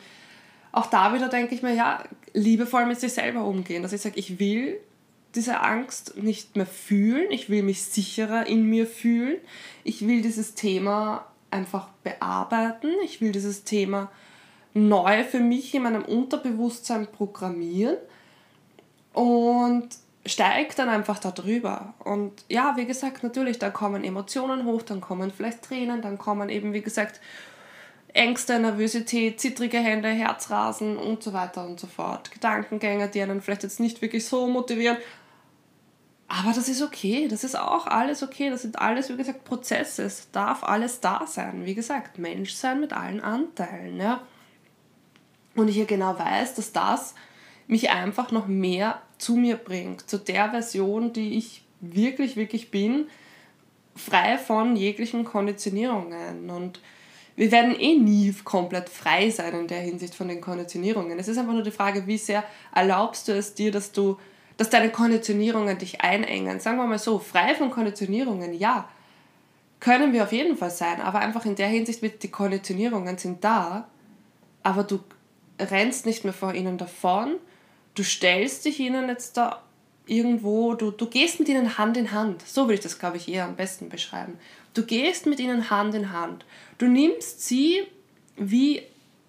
auch 0.73 0.87
da 0.87 1.14
wieder 1.14 1.28
denke 1.28 1.54
ich 1.54 1.62
mir, 1.62 1.75
ja, 1.75 2.02
liebevoll 2.33 2.87
mit 2.87 2.99
sich 2.99 3.12
selber 3.12 3.45
umgehen, 3.45 3.83
dass 3.83 3.93
ich 3.93 4.00
sage, 4.00 4.19
ich 4.19 4.38
will 4.38 4.81
diese 5.34 5.60
Angst 5.60 6.16
nicht 6.16 6.56
mehr 6.56 6.66
fühlen, 6.66 7.30
ich 7.30 7.50
will 7.50 7.62
mich 7.62 7.82
sicherer 7.84 8.46
in 8.46 8.64
mir 8.68 8.86
fühlen, 8.86 9.36
ich 9.82 10.06
will 10.06 10.22
dieses 10.22 10.54
Thema 10.54 11.26
einfach 11.50 11.88
bearbeiten, 12.02 12.90
ich 13.04 13.20
will 13.20 13.32
dieses 13.32 13.64
Thema 13.64 14.10
neu 14.74 15.24
für 15.24 15.40
mich 15.40 15.74
in 15.74 15.82
meinem 15.82 16.04
Unterbewusstsein 16.04 17.06
programmieren 17.06 17.96
und 19.12 19.88
steigt 20.26 20.78
dann 20.78 20.88
einfach 20.88 21.18
darüber. 21.18 21.94
Und 22.00 22.32
ja, 22.48 22.74
wie 22.76 22.86
gesagt, 22.86 23.22
natürlich, 23.22 23.58
dann 23.58 23.72
kommen 23.72 24.04
Emotionen 24.04 24.64
hoch, 24.64 24.82
dann 24.82 25.00
kommen 25.00 25.30
vielleicht 25.30 25.62
Tränen, 25.62 26.02
dann 26.02 26.18
kommen 26.18 26.48
eben, 26.48 26.72
wie 26.72 26.82
gesagt, 26.82 27.20
Ängste, 28.14 28.58
Nervosität, 28.60 29.40
zittrige 29.40 29.78
Hände, 29.78 30.08
Herzrasen 30.08 30.96
und 30.96 31.22
so 31.22 31.32
weiter 31.32 31.66
und 31.66 31.80
so 31.80 31.88
fort. 31.88 32.30
Gedankengänge, 32.30 33.08
die 33.08 33.20
einen 33.20 33.42
vielleicht 33.42 33.64
jetzt 33.64 33.80
nicht 33.80 34.02
wirklich 34.02 34.24
so 34.24 34.46
motivieren, 34.46 34.96
aber 36.28 36.52
das 36.52 36.69
ist 36.69 36.83
okay, 36.83 37.28
das 37.28 37.45
ist 37.45 37.59
auch 37.59 37.87
alles 37.87 38.23
okay. 38.23 38.50
Das 38.50 38.62
sind 38.62 38.78
alles, 38.78 39.11
wie 39.11 39.16
gesagt, 39.16 39.45
Prozesse. 39.45 40.04
Es 40.04 40.31
darf 40.31 40.64
alles 40.64 41.00
da 41.00 41.26
sein. 41.26 41.66
Wie 41.66 41.75
gesagt, 41.75 42.19
Mensch 42.19 42.54
sein 42.54 42.81
mit 42.81 42.93
allen 42.93 43.21
Anteilen. 43.21 43.99
Ja? 43.99 44.23
Und 45.54 45.69
ich 45.69 45.76
hier 45.76 45.85
genau 45.85 46.19
weiß, 46.19 46.54
dass 46.54 46.73
das 46.73 47.14
mich 47.66 47.90
einfach 47.90 48.31
noch 48.31 48.47
mehr 48.47 49.00
zu 49.19 49.37
mir 49.37 49.57
bringt, 49.57 50.09
zu 50.09 50.19
der 50.19 50.50
Version, 50.50 51.12
die 51.12 51.38
ich 51.38 51.62
wirklich, 51.81 52.37
wirklich 52.37 52.71
bin, 52.71 53.07
frei 53.95 54.38
von 54.38 54.76
jeglichen 54.76 55.25
Konditionierungen. 55.25 56.50
Und 56.50 56.81
wir 57.37 57.52
werden 57.52 57.78
eh 57.78 57.97
nie 57.97 58.35
komplett 58.45 58.88
frei 58.88 59.31
sein 59.31 59.54
in 59.54 59.69
der 59.69 59.81
Hinsicht 59.81 60.14
von 60.14 60.28
den 60.28 60.40
Konditionierungen. 60.40 61.19
Es 61.19 61.28
ist 61.28 61.38
einfach 61.38 61.52
nur 61.52 61.62
die 61.62 61.71
Frage, 61.71 62.07
wie 62.07 62.19
sehr 62.19 62.45
erlaubst 62.75 63.28
du 63.28 63.33
es 63.33 63.54
dir, 63.54 63.71
dass 63.71 63.93
du 63.93 64.19
dass 64.56 64.70
deine 64.70 64.90
Konditionierungen 64.90 65.78
dich 65.78 66.00
einengen. 66.00 66.61
Sagen 66.61 66.76
wir 66.76 66.87
mal 66.87 66.99
so, 66.99 67.18
frei 67.18 67.54
von 67.54 67.70
Konditionierungen, 67.70 68.54
ja, 68.54 68.88
können 69.80 70.12
wir 70.12 70.23
auf 70.23 70.32
jeden 70.32 70.56
Fall 70.56 70.70
sein, 70.70 71.00
aber 71.00 71.18
einfach 71.18 71.44
in 71.44 71.56
der 71.56 71.68
Hinsicht, 71.68 72.02
mit 72.02 72.23
die 72.23 72.30
Konditionierungen 72.30 73.18
sind 73.18 73.44
da, 73.44 73.88
aber 74.62 74.84
du 74.84 75.00
rennst 75.58 76.06
nicht 76.06 76.25
mehr 76.25 76.32
vor 76.32 76.54
ihnen 76.54 76.78
davon, 76.78 77.37
du 77.94 78.02
stellst 78.02 78.64
dich 78.64 78.80
ihnen 78.80 79.08
jetzt 79.08 79.37
da 79.37 79.62
irgendwo, 80.06 80.75
du, 80.75 80.90
du 80.90 81.06
gehst 81.06 81.38
mit 81.38 81.49
ihnen 81.49 81.78
Hand 81.78 81.97
in 81.97 82.12
Hand. 82.12 82.43
So 82.47 82.69
will 82.69 82.75
ich 82.75 82.80
das, 82.80 82.99
glaube 82.99 83.17
ich, 83.17 83.28
eher 83.28 83.45
am 83.45 83.56
besten 83.56 83.88
beschreiben. 83.88 84.38
Du 84.75 84.84
gehst 84.84 85.26
mit 85.26 85.40
ihnen 85.40 85.71
Hand 85.71 85.95
in 85.95 86.12
Hand. 86.12 86.45
Du 86.78 86.86
nimmst 86.86 87.47
sie 87.47 87.82
wie 88.36 88.82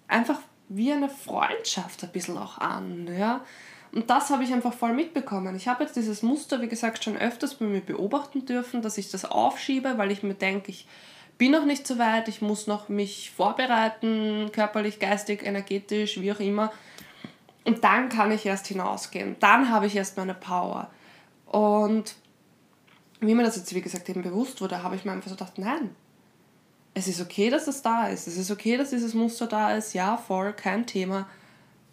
einfach 0.08 0.40
wie 0.68 0.92
eine 0.92 1.08
Freundschaft 1.08 2.02
ein 2.02 2.10
bisschen 2.10 2.36
auch 2.36 2.58
an. 2.58 3.08
Ja? 3.18 3.44
Und 3.96 4.10
das 4.10 4.28
habe 4.28 4.44
ich 4.44 4.52
einfach 4.52 4.74
voll 4.74 4.92
mitbekommen. 4.92 5.56
Ich 5.56 5.68
habe 5.68 5.82
jetzt 5.82 5.96
dieses 5.96 6.22
Muster, 6.22 6.60
wie 6.60 6.68
gesagt, 6.68 7.02
schon 7.02 7.16
öfters 7.16 7.54
bei 7.54 7.64
mir 7.64 7.80
beobachten 7.80 8.44
dürfen, 8.44 8.82
dass 8.82 8.98
ich 8.98 9.10
das 9.10 9.24
aufschiebe, 9.24 9.96
weil 9.96 10.10
ich 10.10 10.22
mir 10.22 10.34
denke, 10.34 10.70
ich 10.70 10.86
bin 11.38 11.52
noch 11.52 11.64
nicht 11.64 11.86
so 11.86 11.98
weit, 11.98 12.28
ich 12.28 12.42
muss 12.42 12.66
noch 12.66 12.90
mich 12.90 13.30
vorbereiten, 13.34 14.50
körperlich, 14.52 14.98
geistig, 14.98 15.46
energetisch, 15.46 16.20
wie 16.20 16.30
auch 16.30 16.40
immer. 16.40 16.70
Und 17.64 17.84
dann 17.84 18.10
kann 18.10 18.30
ich 18.32 18.44
erst 18.44 18.66
hinausgehen. 18.66 19.36
Dann 19.40 19.70
habe 19.70 19.86
ich 19.86 19.96
erst 19.96 20.18
meine 20.18 20.34
Power. 20.34 20.90
Und 21.46 22.16
wie 23.20 23.34
mir 23.34 23.44
das 23.44 23.56
jetzt, 23.56 23.74
wie 23.74 23.80
gesagt, 23.80 24.10
eben 24.10 24.20
bewusst 24.20 24.60
wurde, 24.60 24.82
habe 24.82 24.96
ich 24.96 25.06
mir 25.06 25.12
einfach 25.12 25.30
so 25.30 25.36
gedacht, 25.36 25.56
nein, 25.56 25.96
es 26.92 27.08
ist 27.08 27.22
okay, 27.22 27.48
dass 27.48 27.64
das 27.64 27.80
da 27.80 28.08
ist. 28.08 28.26
Es 28.28 28.36
ist 28.36 28.50
okay, 28.50 28.76
dass 28.76 28.90
dieses 28.90 29.14
Muster 29.14 29.46
da 29.46 29.74
ist. 29.74 29.94
Ja, 29.94 30.18
voll, 30.18 30.52
kein 30.52 30.86
Thema. 30.86 31.26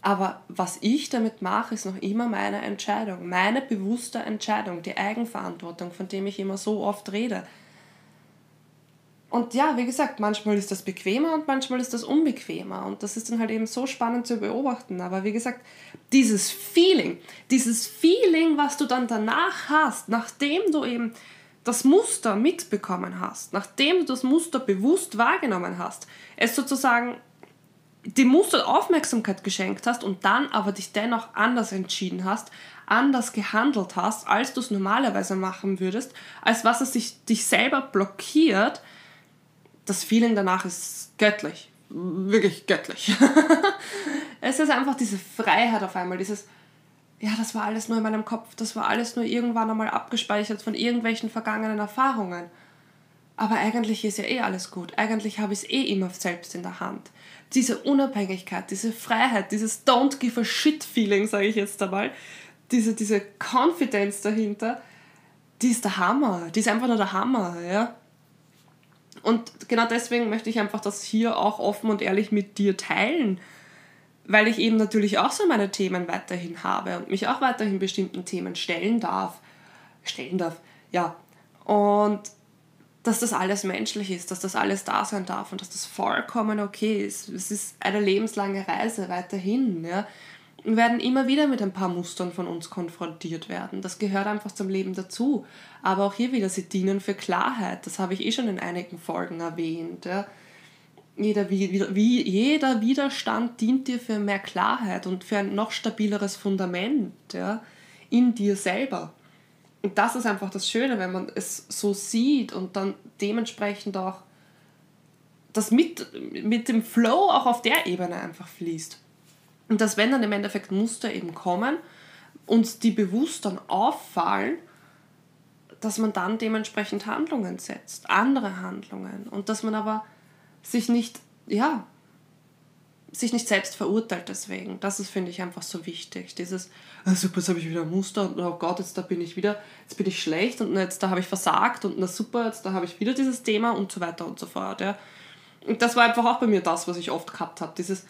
Aber 0.05 0.41
was 0.49 0.79
ich 0.81 1.09
damit 1.09 1.41
mache, 1.41 1.75
ist 1.75 1.85
noch 1.85 1.95
immer 2.01 2.27
meine 2.27 2.61
Entscheidung, 2.61 3.29
meine 3.29 3.61
bewusste 3.61 4.19
Entscheidung, 4.19 4.81
die 4.81 4.97
Eigenverantwortung, 4.97 5.93
von 5.93 6.09
dem 6.09 6.27
ich 6.27 6.39
immer 6.39 6.57
so 6.57 6.81
oft 6.81 7.13
rede. 7.13 7.47
Und 9.29 9.53
ja, 9.53 9.77
wie 9.77 9.85
gesagt, 9.85 10.19
manchmal 10.19 10.57
ist 10.57 10.71
das 10.71 10.81
bequemer 10.81 11.33
und 11.33 11.47
manchmal 11.47 11.79
ist 11.79 11.93
das 11.93 12.03
unbequemer. 12.03 12.85
Und 12.85 13.01
das 13.01 13.15
ist 13.15 13.31
dann 13.31 13.39
halt 13.39 13.49
eben 13.49 13.65
so 13.65 13.87
spannend 13.87 14.27
zu 14.27 14.37
beobachten. 14.37 14.99
Aber 14.99 15.23
wie 15.23 15.31
gesagt, 15.31 15.65
dieses 16.11 16.51
Feeling, 16.51 17.17
dieses 17.49 17.87
Feeling, 17.87 18.57
was 18.57 18.75
du 18.75 18.85
dann 18.85 19.07
danach 19.07 19.69
hast, 19.69 20.09
nachdem 20.09 20.61
du 20.71 20.83
eben 20.83 21.13
das 21.63 21.85
Muster 21.85 22.35
mitbekommen 22.35 23.21
hast, 23.21 23.53
nachdem 23.53 23.99
du 23.99 24.05
das 24.05 24.23
Muster 24.23 24.59
bewusst 24.59 25.17
wahrgenommen 25.17 25.77
hast, 25.77 26.07
es 26.35 26.55
sozusagen 26.57 27.15
dem 28.05 28.27
Muster 28.27 28.67
Aufmerksamkeit 28.67 29.43
geschenkt 29.43 29.87
hast 29.87 30.03
und 30.03 30.25
dann 30.25 30.47
aber 30.51 30.71
dich 30.71 30.91
dennoch 30.91 31.35
anders 31.35 31.71
entschieden 31.71 32.25
hast, 32.25 32.51
anders 32.85 33.31
gehandelt 33.31 33.95
hast, 33.95 34.27
als 34.27 34.53
du 34.53 34.59
es 34.59 34.71
normalerweise 34.71 35.35
machen 35.35 35.79
würdest, 35.79 36.13
als 36.41 36.65
was 36.65 36.81
es 36.81 36.91
dich, 36.91 37.23
dich 37.25 37.45
selber 37.45 37.81
blockiert, 37.81 38.81
das 39.85 40.03
Feeling 40.03 40.35
danach 40.35 40.65
ist 40.65 41.13
göttlich. 41.17 41.71
Wirklich 41.89 42.65
göttlich. 42.67 43.15
es 44.41 44.59
ist 44.59 44.71
einfach 44.71 44.95
diese 44.95 45.17
Freiheit 45.17 45.83
auf 45.83 45.95
einmal, 45.95 46.17
dieses, 46.17 46.47
ja, 47.19 47.31
das 47.37 47.55
war 47.55 47.63
alles 47.63 47.87
nur 47.87 47.97
in 47.97 48.03
meinem 48.03 48.25
Kopf, 48.25 48.55
das 48.55 48.75
war 48.75 48.87
alles 48.87 49.15
nur 49.15 49.23
irgendwann 49.23 49.69
einmal 49.69 49.89
abgespeichert 49.89 50.61
von 50.61 50.73
irgendwelchen 50.73 51.29
vergangenen 51.29 51.79
Erfahrungen. 51.79 52.45
Aber 53.37 53.55
eigentlich 53.55 54.05
ist 54.05 54.17
ja 54.17 54.25
eh 54.25 54.41
alles 54.41 54.71
gut. 54.71 54.97
Eigentlich 54.97 55.39
habe 55.39 55.53
ich 55.53 55.63
es 55.63 55.69
eh 55.69 55.83
immer 55.83 56.09
selbst 56.09 56.53
in 56.53 56.63
der 56.63 56.79
Hand 56.79 57.09
diese 57.53 57.79
Unabhängigkeit, 57.79 58.69
diese 58.71 58.91
Freiheit, 58.91 59.51
dieses 59.51 59.85
Don't 59.85 60.17
give 60.17 60.39
a 60.39 60.43
shit 60.43 60.83
Feeling, 60.83 61.27
sage 61.27 61.45
ich 61.45 61.55
jetzt 61.55 61.81
einmal, 61.81 62.11
diese, 62.71 62.93
diese 62.93 63.21
Confidence 63.39 64.21
dahinter, 64.21 64.81
die 65.61 65.69
ist 65.69 65.85
der 65.85 65.97
Hammer. 65.97 66.49
Die 66.53 66.59
ist 66.59 66.67
einfach 66.67 66.87
nur 66.87 66.97
der 66.97 67.13
Hammer, 67.13 67.57
ja. 67.61 67.95
Und 69.21 69.69
genau 69.69 69.85
deswegen 69.87 70.29
möchte 70.29 70.49
ich 70.49 70.59
einfach 70.59 70.81
das 70.81 71.03
hier 71.03 71.37
auch 71.37 71.59
offen 71.59 71.89
und 71.89 72.01
ehrlich 72.01 72.31
mit 72.31 72.57
dir 72.57 72.75
teilen, 72.75 73.39
weil 74.25 74.47
ich 74.47 74.57
eben 74.57 74.77
natürlich 74.77 75.19
auch 75.19 75.31
so 75.31 75.47
meine 75.47 75.71
Themen 75.71 76.07
weiterhin 76.07 76.63
habe 76.63 76.97
und 76.97 77.09
mich 77.09 77.27
auch 77.27 77.39
weiterhin 77.39 77.79
bestimmten 77.79 78.25
Themen 78.25 78.55
stellen 78.55 78.99
darf. 78.99 79.39
Stellen 80.03 80.37
darf, 80.37 80.59
ja. 80.91 81.15
Und 81.63 82.21
dass 83.03 83.19
das 83.19 83.33
alles 83.33 83.65
menschlich 83.65 84.11
ist, 84.11 84.31
dass 84.31 84.39
das 84.39 84.55
alles 84.55 84.85
da 84.85 85.03
sein 85.03 85.25
darf 85.25 85.51
und 85.51 85.59
dass 85.59 85.69
das 85.69 85.85
vollkommen 85.85 86.59
okay 86.61 87.05
ist. 87.05 87.27
Es 87.29 87.51
ist 87.51 87.75
eine 87.81 87.99
lebenslange 87.99 88.65
Reise 88.65 89.09
weiterhin. 89.09 89.83
Ja. 89.83 90.07
Wir 90.63 90.77
werden 90.77 91.01
immer 91.01 91.27
wieder 91.27 91.47
mit 91.47 91.61
ein 91.61 91.73
paar 91.73 91.89
Mustern 91.89 92.31
von 92.31 92.47
uns 92.47 92.69
konfrontiert 92.69 93.49
werden. 93.49 93.81
Das 93.81 93.99
gehört 93.99 94.27
einfach 94.27 94.51
zum 94.51 94.69
Leben 94.69 94.93
dazu. 94.93 95.45
Aber 95.81 96.05
auch 96.05 96.13
hier 96.13 96.31
wieder, 96.31 96.47
sie 96.47 96.69
dienen 96.69 97.01
für 97.01 97.13
Klarheit. 97.13 97.85
Das 97.85 97.99
habe 97.99 98.13
ich 98.13 98.25
eh 98.25 98.31
schon 98.31 98.47
in 98.47 98.59
einigen 98.59 98.97
Folgen 98.97 99.41
erwähnt. 99.41 100.05
Ja. 100.05 100.25
Jeder, 101.17 101.49
wie, 101.49 102.23
jeder 102.23 102.79
Widerstand 102.79 103.59
dient 103.59 103.89
dir 103.89 103.99
für 103.99 104.17
mehr 104.17 104.39
Klarheit 104.39 105.05
und 105.05 105.25
für 105.25 105.37
ein 105.37 105.53
noch 105.53 105.71
stabileres 105.71 106.37
Fundament 106.37 107.13
ja, 107.33 107.61
in 108.09 108.33
dir 108.33 108.55
selber. 108.55 109.13
Und 109.83 109.97
das 109.97 110.15
ist 110.15 110.25
einfach 110.25 110.49
das 110.49 110.67
Schöne, 110.67 110.97
wenn 110.97 111.11
man 111.11 111.29
es 111.35 111.65
so 111.67 111.93
sieht 111.93 112.53
und 112.53 112.75
dann 112.75 112.95
dementsprechend 113.19 113.97
auch 113.97 114.21
das 115.51 115.71
mit, 115.71 116.07
mit 116.43 116.67
dem 116.69 116.81
Flow 116.81 117.29
auch 117.29 117.45
auf 117.45 117.61
der 117.61 117.85
Ebene 117.85 118.15
einfach 118.15 118.47
fließt. 118.47 118.97
Und 119.69 119.81
dass 119.81 119.97
wenn 119.97 120.11
dann 120.11 120.23
im 120.23 120.31
Endeffekt 120.31 120.71
Muster 120.71 121.13
eben 121.13 121.35
kommen, 121.35 121.77
uns 122.45 122.79
die 122.79 122.91
bewusst 122.91 123.45
dann 123.45 123.59
auffallen, 123.67 124.57
dass 125.79 125.97
man 125.97 126.13
dann 126.13 126.37
dementsprechend 126.37 127.05
Handlungen 127.05 127.59
setzt, 127.59 128.09
andere 128.09 128.61
Handlungen. 128.61 129.27
Und 129.29 129.49
dass 129.49 129.63
man 129.63 129.75
aber 129.75 130.05
sich 130.61 130.87
nicht, 130.87 131.19
ja, 131.45 131.85
sich 133.15 133.31
nicht 133.31 133.47
selbst 133.47 133.75
verurteilt 133.75 134.27
deswegen. 134.27 134.79
Das 134.79 134.99
ist, 134.99 135.09
finde 135.09 135.29
ich, 135.29 135.41
einfach 135.41 135.61
so 135.61 135.85
wichtig. 135.85 136.33
Dieses, 136.33 136.71
ah, 137.05 137.13
super, 137.13 137.37
jetzt 137.37 137.49
habe 137.49 137.59
ich 137.59 137.69
wieder 137.69 137.83
ein 137.83 137.89
Muster 137.89 138.23
und 138.23 138.39
oh 138.39 138.57
Gott, 138.57 138.79
jetzt 138.79 138.97
da 138.97 139.03
bin 139.03 139.21
ich 139.21 139.37
wieder, 139.37 139.61
jetzt 139.83 139.97
bin 139.97 140.07
ich 140.07 140.21
schlecht 140.21 140.61
und 140.61 140.75
jetzt 140.75 141.01
da 141.03 141.11
habe 141.11 141.19
ich 141.19 141.27
versagt 141.27 141.85
und 141.85 141.99
na 141.99 142.07
super, 142.07 142.45
jetzt 142.45 142.65
da 142.65 142.73
habe 142.73 142.85
ich 142.85 142.99
wieder 142.99 143.13
dieses 143.13 143.43
Thema 143.43 143.71
und 143.71 143.91
so 143.91 144.01
weiter 144.01 144.25
und 144.25 144.39
so 144.39 144.47
fort. 144.47 144.81
Ja. 144.81 144.97
Und 145.67 145.81
das 145.83 145.95
war 145.95 146.05
einfach 146.05 146.25
auch 146.25 146.39
bei 146.39 146.47
mir 146.47 146.61
das, 146.61 146.87
was 146.87 146.97
ich 146.97 147.11
oft 147.11 147.31
gehabt 147.31 147.61
habe. 147.61 147.73
Dieses, 147.77 148.05